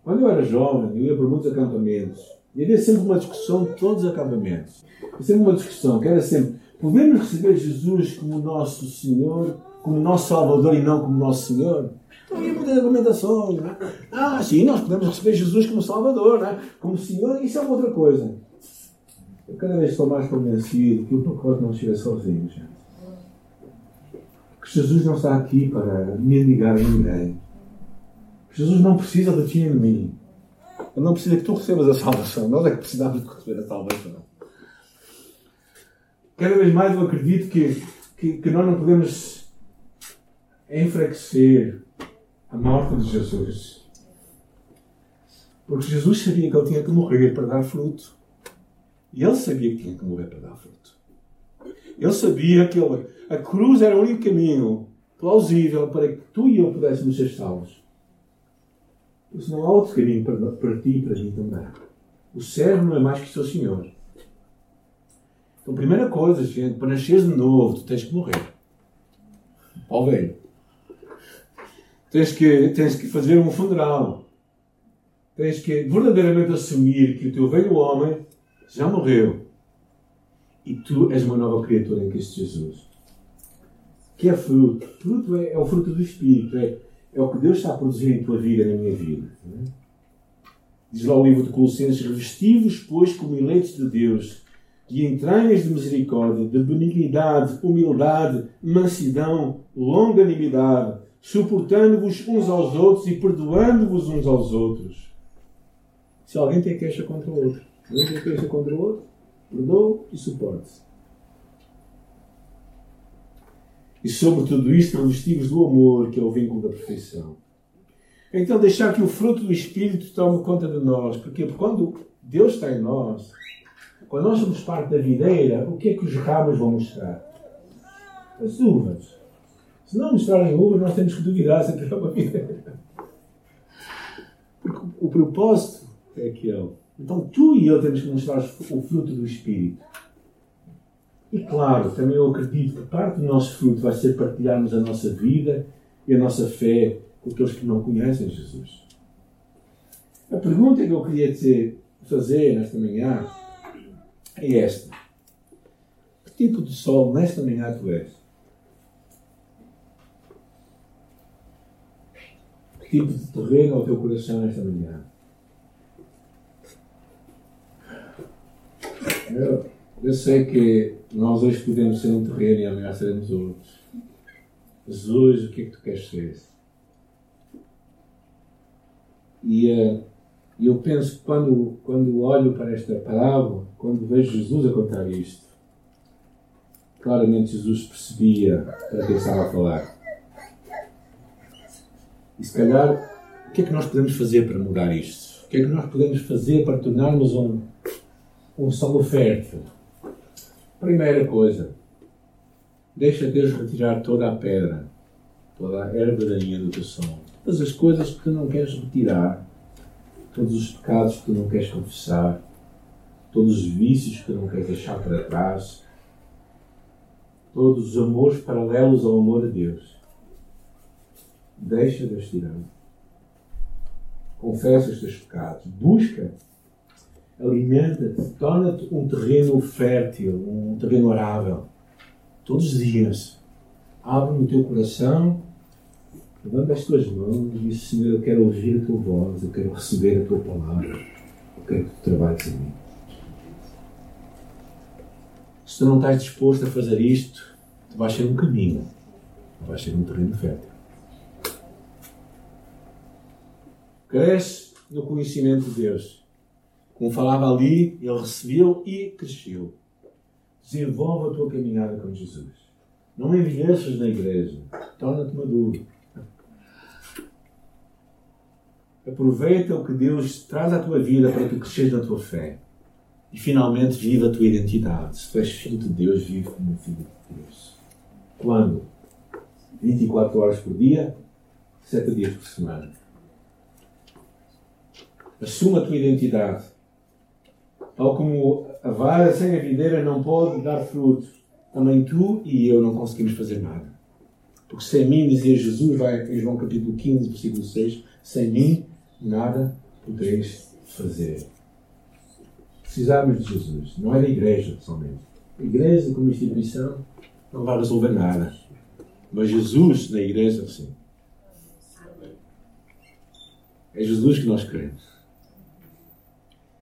quando 0.04 0.22
eu 0.22 0.30
era 0.30 0.44
jovem, 0.44 0.98
eu 0.98 1.06
ia 1.06 1.16
para 1.16 1.26
muitos 1.26 1.52
acampamentos. 1.52 2.22
E 2.56 2.64
havia 2.64 2.78
sempre 2.78 3.02
uma 3.02 3.18
discussão 3.18 3.64
de 3.64 3.74
todos 3.74 4.04
os 4.04 4.12
acampamentos. 4.12 4.86
Sempre 5.22 5.42
uma 5.42 5.54
discussão 5.54 6.00
que 6.00 6.08
era 6.08 6.22
sempre: 6.22 6.56
podemos 6.80 7.22
receber 7.22 7.58
Jesus 7.58 8.18
como 8.18 8.40
nosso 8.40 8.86
Senhor, 8.86 9.58
como 9.82 10.00
nosso 10.00 10.30
Salvador 10.30 10.76
e 10.76 10.82
não 10.82 11.02
como 11.02 11.18
nosso 11.18 11.54
Senhor? 11.54 11.92
Então 12.26 12.42
ia 12.42 12.54
muitas 12.54 12.78
argumentações. 12.78 13.62
Né? 13.62 13.78
Ah, 14.12 14.42
sim, 14.42 14.66
nós 14.66 14.82
podemos 14.82 15.08
receber 15.08 15.34
Jesus 15.34 15.68
como 15.68 15.82
Salvador, 15.82 16.42
né? 16.42 16.60
como 16.80 16.98
Senhor, 16.98 17.44
isso 17.44 17.60
é 17.60 17.62
outra 17.62 17.92
coisa. 17.92 18.36
Eu 19.48 19.56
cada 19.56 19.78
vez 19.78 19.92
estou 19.92 20.08
mais 20.08 20.28
convencido 20.28 21.06
que 21.06 21.16
o 21.16 21.22
pacote 21.22 21.62
não 21.62 21.72
chega 21.72 21.96
sozinho, 21.96 22.50
gente. 22.50 22.76
Que 24.62 24.74
Jesus 24.74 25.06
não 25.06 25.16
está 25.16 25.36
aqui 25.38 25.70
para 25.70 26.16
me 26.16 26.64
a 26.64 26.74
ninguém. 26.74 27.40
Jesus 28.52 28.82
não 28.82 28.98
precisa 28.98 29.32
de 29.34 29.48
ti 29.48 29.60
e 29.60 29.70
de 29.70 29.76
mim. 29.76 30.16
Ele 30.96 31.06
não 31.06 31.14
precisa 31.14 31.36
que 31.36 31.44
tu 31.44 31.54
recebas 31.54 31.90
a 31.90 31.94
salvação. 31.94 32.48
Nós 32.48 32.66
é 32.66 32.72
que 32.72 32.78
precisamos 32.78 33.22
de 33.22 33.28
receber 33.28 33.60
a 33.60 33.68
salvação. 33.68 34.25
Cada 36.38 36.56
vez 36.56 36.74
mais 36.74 36.94
eu 36.94 37.02
acredito 37.02 37.50
que, 37.50 37.82
que, 38.18 38.38
que 38.38 38.50
nós 38.50 38.66
não 38.66 38.78
podemos 38.78 39.48
enfraquecer 40.70 41.82
a 42.50 42.58
morte 42.58 42.96
de 42.98 43.10
Jesus. 43.10 43.86
Porque 45.66 45.88
Jesus 45.88 46.22
sabia 46.22 46.52
que 46.52 46.58
ele 46.58 46.68
tinha 46.68 46.84
que 46.84 46.92
morrer 46.92 47.34
para 47.34 47.46
dar 47.46 47.64
fruto. 47.64 48.16
E 49.14 49.24
ele 49.24 49.36
sabia 49.36 49.72
que 49.76 49.84
tinha 49.84 49.98
que 49.98 50.04
morrer 50.06 50.26
para 50.26 50.40
dar 50.40 50.56
fruto. 50.56 50.96
Ele 51.98 52.12
sabia 52.12 52.68
que 52.68 52.78
ele, 52.78 53.08
a 53.30 53.38
cruz 53.38 53.82
era 53.82 53.96
o 53.96 54.02
único 54.02 54.26
caminho 54.26 54.88
plausível 55.18 55.88
para 55.88 56.10
que 56.10 56.22
tu 56.34 56.50
e 56.50 56.58
eu 56.58 56.74
pudéssemos 56.74 57.16
ser 57.16 57.30
salvos. 57.30 57.82
Mas 59.34 59.48
não 59.48 59.64
há 59.64 59.72
outro 59.72 59.96
caminho 59.96 60.24
para, 60.24 60.52
para 60.52 60.82
ti 60.82 60.98
e 60.98 61.02
para 61.02 61.16
mim 61.16 61.32
também. 61.32 61.68
O 62.34 62.42
servo 62.42 62.86
não 62.86 62.98
é 62.98 63.00
mais 63.00 63.22
que 63.22 63.30
o 63.30 63.34
seu 63.34 63.44
Senhor. 63.46 63.95
Então, 65.66 65.74
primeira 65.74 66.08
coisa, 66.10 66.44
gente, 66.44 66.78
para 66.78 66.90
nasceres 66.90 67.24
de 67.24 67.36
novo, 67.36 67.80
tu 67.80 67.86
tens 67.86 68.04
que 68.04 68.14
morrer. 68.14 68.54
Ao 69.90 70.06
velho. 70.06 70.36
Tens 72.12 72.32
que, 72.34 72.70
tens 72.70 72.96
que 72.96 73.08
fazer 73.08 73.40
um 73.40 73.50
funeral. 73.50 74.30
Tens 75.36 75.62
que 75.62 75.86
verdadeiramente 75.86 76.52
assumir 76.52 77.18
que 77.18 77.30
o 77.30 77.34
teu 77.34 77.50
velho 77.50 77.74
homem 77.74 78.28
já 78.70 78.88
morreu 78.88 79.48
e 80.64 80.76
tu 80.76 81.12
és 81.12 81.24
uma 81.24 81.36
nova 81.36 81.66
criatura 81.66 82.04
em 82.04 82.12
Cristo 82.12 82.42
Jesus. 82.42 82.88
Que 84.16 84.30
é 84.30 84.38
fruto. 84.38 84.88
Fruto 85.00 85.36
é, 85.36 85.54
é 85.54 85.58
o 85.58 85.66
fruto 85.66 85.90
do 85.90 86.02
Espírito. 86.02 86.56
É, 86.60 86.78
é 87.12 87.20
o 87.20 87.30
que 87.30 87.40
Deus 87.40 87.58
está 87.58 87.74
a 87.74 87.78
produzir 87.78 88.14
em 88.14 88.24
tua 88.24 88.38
vida, 88.38 88.68
na 88.68 88.80
minha 88.84 88.96
vida. 88.96 89.28
É? 89.48 89.72
Diz 90.92 91.06
lá 91.06 91.18
o 91.18 91.26
livro 91.26 91.42
de 91.42 91.50
Colossenses: 91.50 92.02
Revestivos, 92.02 92.78
pois, 92.88 93.16
como 93.16 93.36
eleitos 93.36 93.76
de 93.76 93.90
Deus, 93.90 94.45
de 94.88 95.06
entranhas 95.06 95.64
de 95.64 95.70
misericórdia, 95.70 96.48
de 96.48 96.64
benignidade, 96.64 97.60
humildade, 97.64 98.48
mansidão, 98.62 99.62
longanimidade, 99.76 101.00
suportando-vos 101.20 102.28
uns 102.28 102.50
aos 102.50 102.76
outros 102.76 103.08
e 103.08 103.16
perdoando-vos 103.16 104.10
uns 104.10 104.28
aos 104.28 104.54
outros. 104.54 105.14
Se 106.26 106.38
alguém 106.38 106.62
tem 106.62 106.78
queixa 106.78 107.04
contra 107.04 107.32
o 107.32 107.46
outro, 107.46 107.62
alguém 107.90 108.08
tem 108.08 108.22
queixa 108.22 108.48
contra 108.48 108.76
o 108.76 108.82
outro, 108.82 109.04
perdoa 109.50 110.06
e 110.12 110.18
suporte-se. 110.18 110.86
E 114.04 114.10
sobre 114.10 114.48
tudo 114.48 114.72
isto, 114.72 114.98
revestivos 114.98 115.50
do 115.50 115.66
amor, 115.66 116.12
que 116.12 116.20
é 116.20 116.24
o 116.24 116.32
vínculo 116.32 116.62
da 116.62 116.70
perfeição. 116.70 117.38
Então, 118.32 118.60
deixar 118.60 118.94
que 118.94 119.02
o 119.02 119.08
fruto 119.08 119.44
do 119.44 119.52
Espírito 119.52 120.14
tome 120.14 120.44
conta 120.44 120.68
de 120.68 120.78
nós. 120.78 121.18
Porque 121.18 121.48
quando 121.48 122.02
Deus 122.22 122.54
está 122.54 122.72
em 122.72 122.80
nós, 122.80 123.32
quando 124.08 124.26
nós 124.26 124.40
somos 124.40 124.62
parte 124.62 124.92
da 124.92 124.98
videira, 124.98 125.68
o 125.68 125.78
que 125.78 125.90
é 125.90 125.94
que 125.94 126.06
os 126.06 126.16
ramos 126.16 126.58
vão 126.58 126.72
mostrar? 126.72 127.24
As 128.40 128.60
uvas. 128.60 129.16
Se 129.86 129.98
não 129.98 130.14
mostrarem 130.14 130.56
uvas, 130.56 130.82
nós 130.82 130.96
temos 130.96 131.16
que 131.16 131.22
duvidar 131.22 131.64
se 131.64 131.72
aquilo 131.72 131.96
é 131.96 131.98
uma 131.98 132.12
videira. 132.12 132.80
Porque 134.62 134.88
o 135.00 135.10
propósito 135.10 135.88
é 136.18 136.30
aquele. 136.30 136.72
Então 137.00 137.22
tu 137.32 137.56
e 137.56 137.68
eu 137.68 137.82
temos 137.82 138.02
que 138.02 138.08
mostrar 138.08 138.40
o 138.40 138.82
fruto 138.82 139.14
do 139.14 139.26
Espírito. 139.26 139.84
E 141.32 141.44
claro, 141.44 141.92
também 141.92 142.16
eu 142.16 142.30
acredito 142.30 142.82
que 142.82 142.88
parte 142.88 143.20
do 143.20 143.26
nosso 143.26 143.58
fruto 143.58 143.82
vai 143.82 143.94
ser 143.94 144.16
partilharmos 144.16 144.74
a 144.74 144.80
nossa 144.80 145.12
vida 145.14 145.68
e 146.08 146.16
a 146.16 146.18
nossa 146.18 146.48
fé 146.48 147.00
com 147.22 147.30
aqueles 147.30 147.54
que 147.54 147.66
não 147.66 147.82
conhecem 147.84 148.30
Jesus. 148.30 148.86
A 150.32 150.38
pergunta 150.38 150.86
que 150.86 150.92
eu 150.92 151.04
queria 151.04 151.34
te 151.34 151.76
fazer 152.04 152.56
nesta 152.56 152.78
manhã 152.78 153.26
é 154.54 154.60
esta. 154.60 154.96
Que 156.26 156.32
tipo 156.32 156.62
de 156.62 156.74
sol 156.74 157.14
nesta 157.14 157.42
manhã 157.42 157.72
tu 157.78 157.90
és? 157.90 158.12
Que 162.80 162.90
tipo 162.90 163.08
de 163.08 163.28
terreno 163.28 163.76
é 163.76 163.78
o 163.78 163.86
teu 163.86 163.98
coração 163.98 164.42
nesta 164.42 164.64
manhã? 164.64 165.06
Eu, 169.32 169.66
eu 170.04 170.14
sei 170.14 170.46
que 170.46 170.98
nós 171.12 171.42
hoje 171.42 171.64
podemos 171.64 172.02
ser 172.02 172.12
um 172.12 172.24
terreno 172.24 172.60
e 172.60 172.66
amanhã 172.66 172.94
seremos 172.94 173.32
outros. 173.32 173.80
Hoje 174.88 175.48
o 175.48 175.52
que 175.52 175.64
é 175.64 175.66
que 175.66 175.72
tu 175.72 175.82
queres 175.82 176.08
ser? 176.10 176.38
E 179.44 179.72
uh, 179.72 180.04
eu 180.60 180.76
penso 180.76 181.18
que 181.18 181.26
quando, 181.26 181.78
quando 181.84 182.22
olho 182.22 182.54
para 182.54 182.72
esta 182.72 182.96
parábola, 182.96 183.66
quando 183.78 184.08
vejo 184.08 184.32
Jesus 184.32 184.66
a 184.66 184.74
contar 184.74 185.10
isto, 185.10 185.46
claramente 187.02 187.52
Jesus 187.52 187.84
percebia 187.84 188.60
para 188.90 189.06
quem 189.06 189.16
estava 189.18 189.48
a 189.48 189.52
falar. 189.52 189.96
E 192.40 192.44
se 192.44 192.58
calhar, 192.58 193.12
o 193.48 193.52
que 193.52 193.62
é 193.62 193.66
que 193.66 193.74
nós 193.74 193.86
podemos 193.86 194.16
fazer 194.16 194.48
para 194.48 194.58
mudar 194.58 194.96
isto? 194.96 195.46
O 195.46 195.50
que 195.50 195.58
é 195.58 195.62
que 195.62 195.68
nós 195.68 195.90
podemos 195.90 196.22
fazer 196.22 196.64
para 196.64 196.78
tornarmos 196.78 197.34
um, 197.34 197.62
um 198.58 198.72
solo 198.72 199.04
fértil? 199.04 199.60
Primeira 200.80 201.26
coisa, 201.26 201.72
deixa 202.96 203.28
Deus 203.28 203.52
retirar 203.54 204.02
toda 204.02 204.32
a 204.32 204.36
pedra, 204.36 204.86
toda 205.58 205.84
a 205.84 205.96
erva 205.96 206.26
daninha 206.26 206.60
do 206.60 206.70
teu 206.70 206.84
todas 207.44 207.62
as 207.62 207.72
coisas 207.72 208.10
que 208.10 208.24
tu 208.24 208.32
não 208.32 208.48
queres 208.48 208.74
retirar, 208.74 209.45
todos 210.36 210.54
os 210.54 210.72
pecados 210.74 211.16
que 211.18 211.26
tu 211.28 211.34
não 211.34 211.48
queres 211.48 211.72
confessar, 211.72 212.42
todos 213.32 213.58
os 213.58 213.66
vícios 213.66 214.20
que 214.20 214.26
tu 214.26 214.34
não 214.34 214.48
queres 214.48 214.68
deixar 214.68 215.02
para 215.02 215.24
trás, 215.24 215.84
todos 217.54 217.96
os 217.96 217.98
amores 217.98 218.42
paralelos 218.42 219.06
ao 219.06 219.18
amor 219.18 219.46
a 219.46 219.48
Deus. 219.48 219.96
Deixa 221.58 222.06
Deus 222.06 222.30
tirar. 222.30 222.54
Confessa 224.38 224.92
os 224.92 225.00
teus 225.00 225.16
pecados. 225.20 225.66
Busca 225.66 226.34
alimenta-te, 227.40 228.30
torna-te 228.38 228.88
um 228.94 229.08
terreno 229.08 229.60
fértil, 229.62 230.34
um 230.36 230.78
terreno 230.78 231.12
arável. 231.12 231.66
Todos 232.44 232.74
os 232.74 232.80
dias. 232.80 233.40
Abre 234.04 234.38
no 234.38 234.48
teu 234.48 234.64
coração, 234.64 235.42
levanta 236.46 236.74
as 236.74 236.86
tuas 236.86 237.08
mãos 237.08 237.54
e 237.54 237.58
diz: 237.60 237.82
Senhor, 237.82 238.14
eu 238.14 238.22
quero 238.22 238.46
ouvir 238.46 238.82
a 238.82 238.86
tua 238.86 238.98
voz, 238.98 239.44
eu 239.44 239.50
quero 239.50 239.74
receber 239.74 240.22
a 240.22 240.26
tua 240.26 240.40
palavra, 240.40 240.88
eu 241.58 241.64
quero 241.68 241.86
que 241.86 241.90
tu 241.90 242.02
trabalhes 242.04 242.48
em 242.48 242.52
mim. 242.52 242.74
Se 245.66 245.80
tu 245.80 245.86
não 245.86 245.98
estás 245.98 246.24
disposto 246.24 246.66
a 246.66 246.68
fazer 246.68 247.02
isto, 247.02 247.56
tu 247.90 247.98
vais 247.98 248.14
ser 248.14 248.26
um 248.26 248.36
caminho, 248.36 248.88
não 249.60 249.68
vais 249.68 249.82
ser 249.82 249.96
um 249.96 250.04
terreno 250.04 250.36
fértil. 250.36 250.70
Cresce 254.08 254.74
no 254.90 255.04
conhecimento 255.04 255.66
de 255.66 255.82
Deus 255.82 256.26
como 256.96 257.12
falava 257.12 257.54
ali, 257.54 258.00
ele 258.02 258.20
recebeu 258.20 258.82
e 258.86 259.12
cresceu. 259.12 259.74
Desenvolve 260.64 261.30
a 261.30 261.38
tua 261.38 261.52
caminhada 261.52 261.98
com 261.98 262.14
Jesus. 262.14 262.54
Não 263.18 263.36
envelheças 263.36 264.00
na 264.00 264.08
igreja. 264.08 264.58
Torna-te 264.98 265.36
maduro. 265.36 265.86
Aproveita 269.08 269.76
o 269.76 269.86
que 269.86 269.94
Deus 269.94 270.44
traz 270.44 270.74
à 270.74 270.80
tua 270.80 271.00
vida 271.00 271.32
para 271.32 271.48
tu 271.48 271.60
cresceres 271.60 271.94
na 271.94 272.00
tua 272.00 272.20
fé. 272.20 272.58
E 273.32 273.40
finalmente 273.40 273.98
viva 273.98 274.28
a 274.28 274.32
tua 274.32 274.48
identidade. 274.48 275.20
Se 275.20 275.32
tu 275.32 275.40
és 275.40 275.52
filho 275.52 275.78
de 275.78 275.90
Deus, 275.90 276.24
vive 276.24 276.50
como 276.50 276.76
filho 276.78 276.98
de 276.98 277.36
Deus. 277.42 277.76
Quando? 278.38 278.84
24 279.82 280.40
horas 280.40 280.60
por 280.60 280.74
dia, 280.74 281.16
7 281.82 282.16
dias 282.16 282.34
por 282.34 282.48
semana. 282.48 282.92
Assuma 285.40 285.80
a 285.80 285.86
tua 285.86 285.96
identidade. 285.96 286.64
Tal 287.96 288.16
como 288.16 288.68
a 288.84 288.90
vara 288.90 289.32
sem 289.34 289.56
a 289.56 289.60
videira 289.60 290.04
não 290.04 290.24
pode 290.24 290.62
dar 290.62 290.80
fruto, 290.86 291.28
também 291.74 292.04
tu 292.04 292.42
e 292.44 292.68
eu 292.68 292.82
não 292.82 292.96
conseguimos 292.96 293.34
fazer 293.34 293.62
nada. 293.62 293.94
Porque 294.68 294.84
sem 294.84 295.08
mim, 295.08 295.28
dizia 295.28 295.56
Jesus, 295.56 295.98
vai 295.98 296.24
em 296.32 296.40
João 296.40 296.58
capítulo 296.58 296.96
15, 296.96 297.30
versículo 297.30 297.64
6, 297.64 298.04
sem 298.24 298.50
mim 298.50 298.85
nada 299.28 299.76
podeis 300.06 300.76
fazer. 300.86 301.48
Precisamos 302.82 303.40
de 303.40 303.54
Jesus, 303.54 303.98
não 303.98 304.16
é 304.16 304.22
da 304.22 304.30
igreja 304.30 304.78
somente. 304.80 305.20
A 305.60 305.64
igreja 305.64 306.14
como 306.14 306.30
instituição 306.30 307.06
não 307.52 307.64
vai 307.64 307.78
resolver 307.78 308.10
nada. 308.10 308.56
Mas 309.32 309.50
Jesus 309.50 310.10
na 310.12 310.22
igreja, 310.22 310.68
sim. 310.68 310.90
É 313.94 314.04
Jesus 314.04 314.40
que 314.40 314.46
nós 314.46 314.64
queremos. 314.64 315.15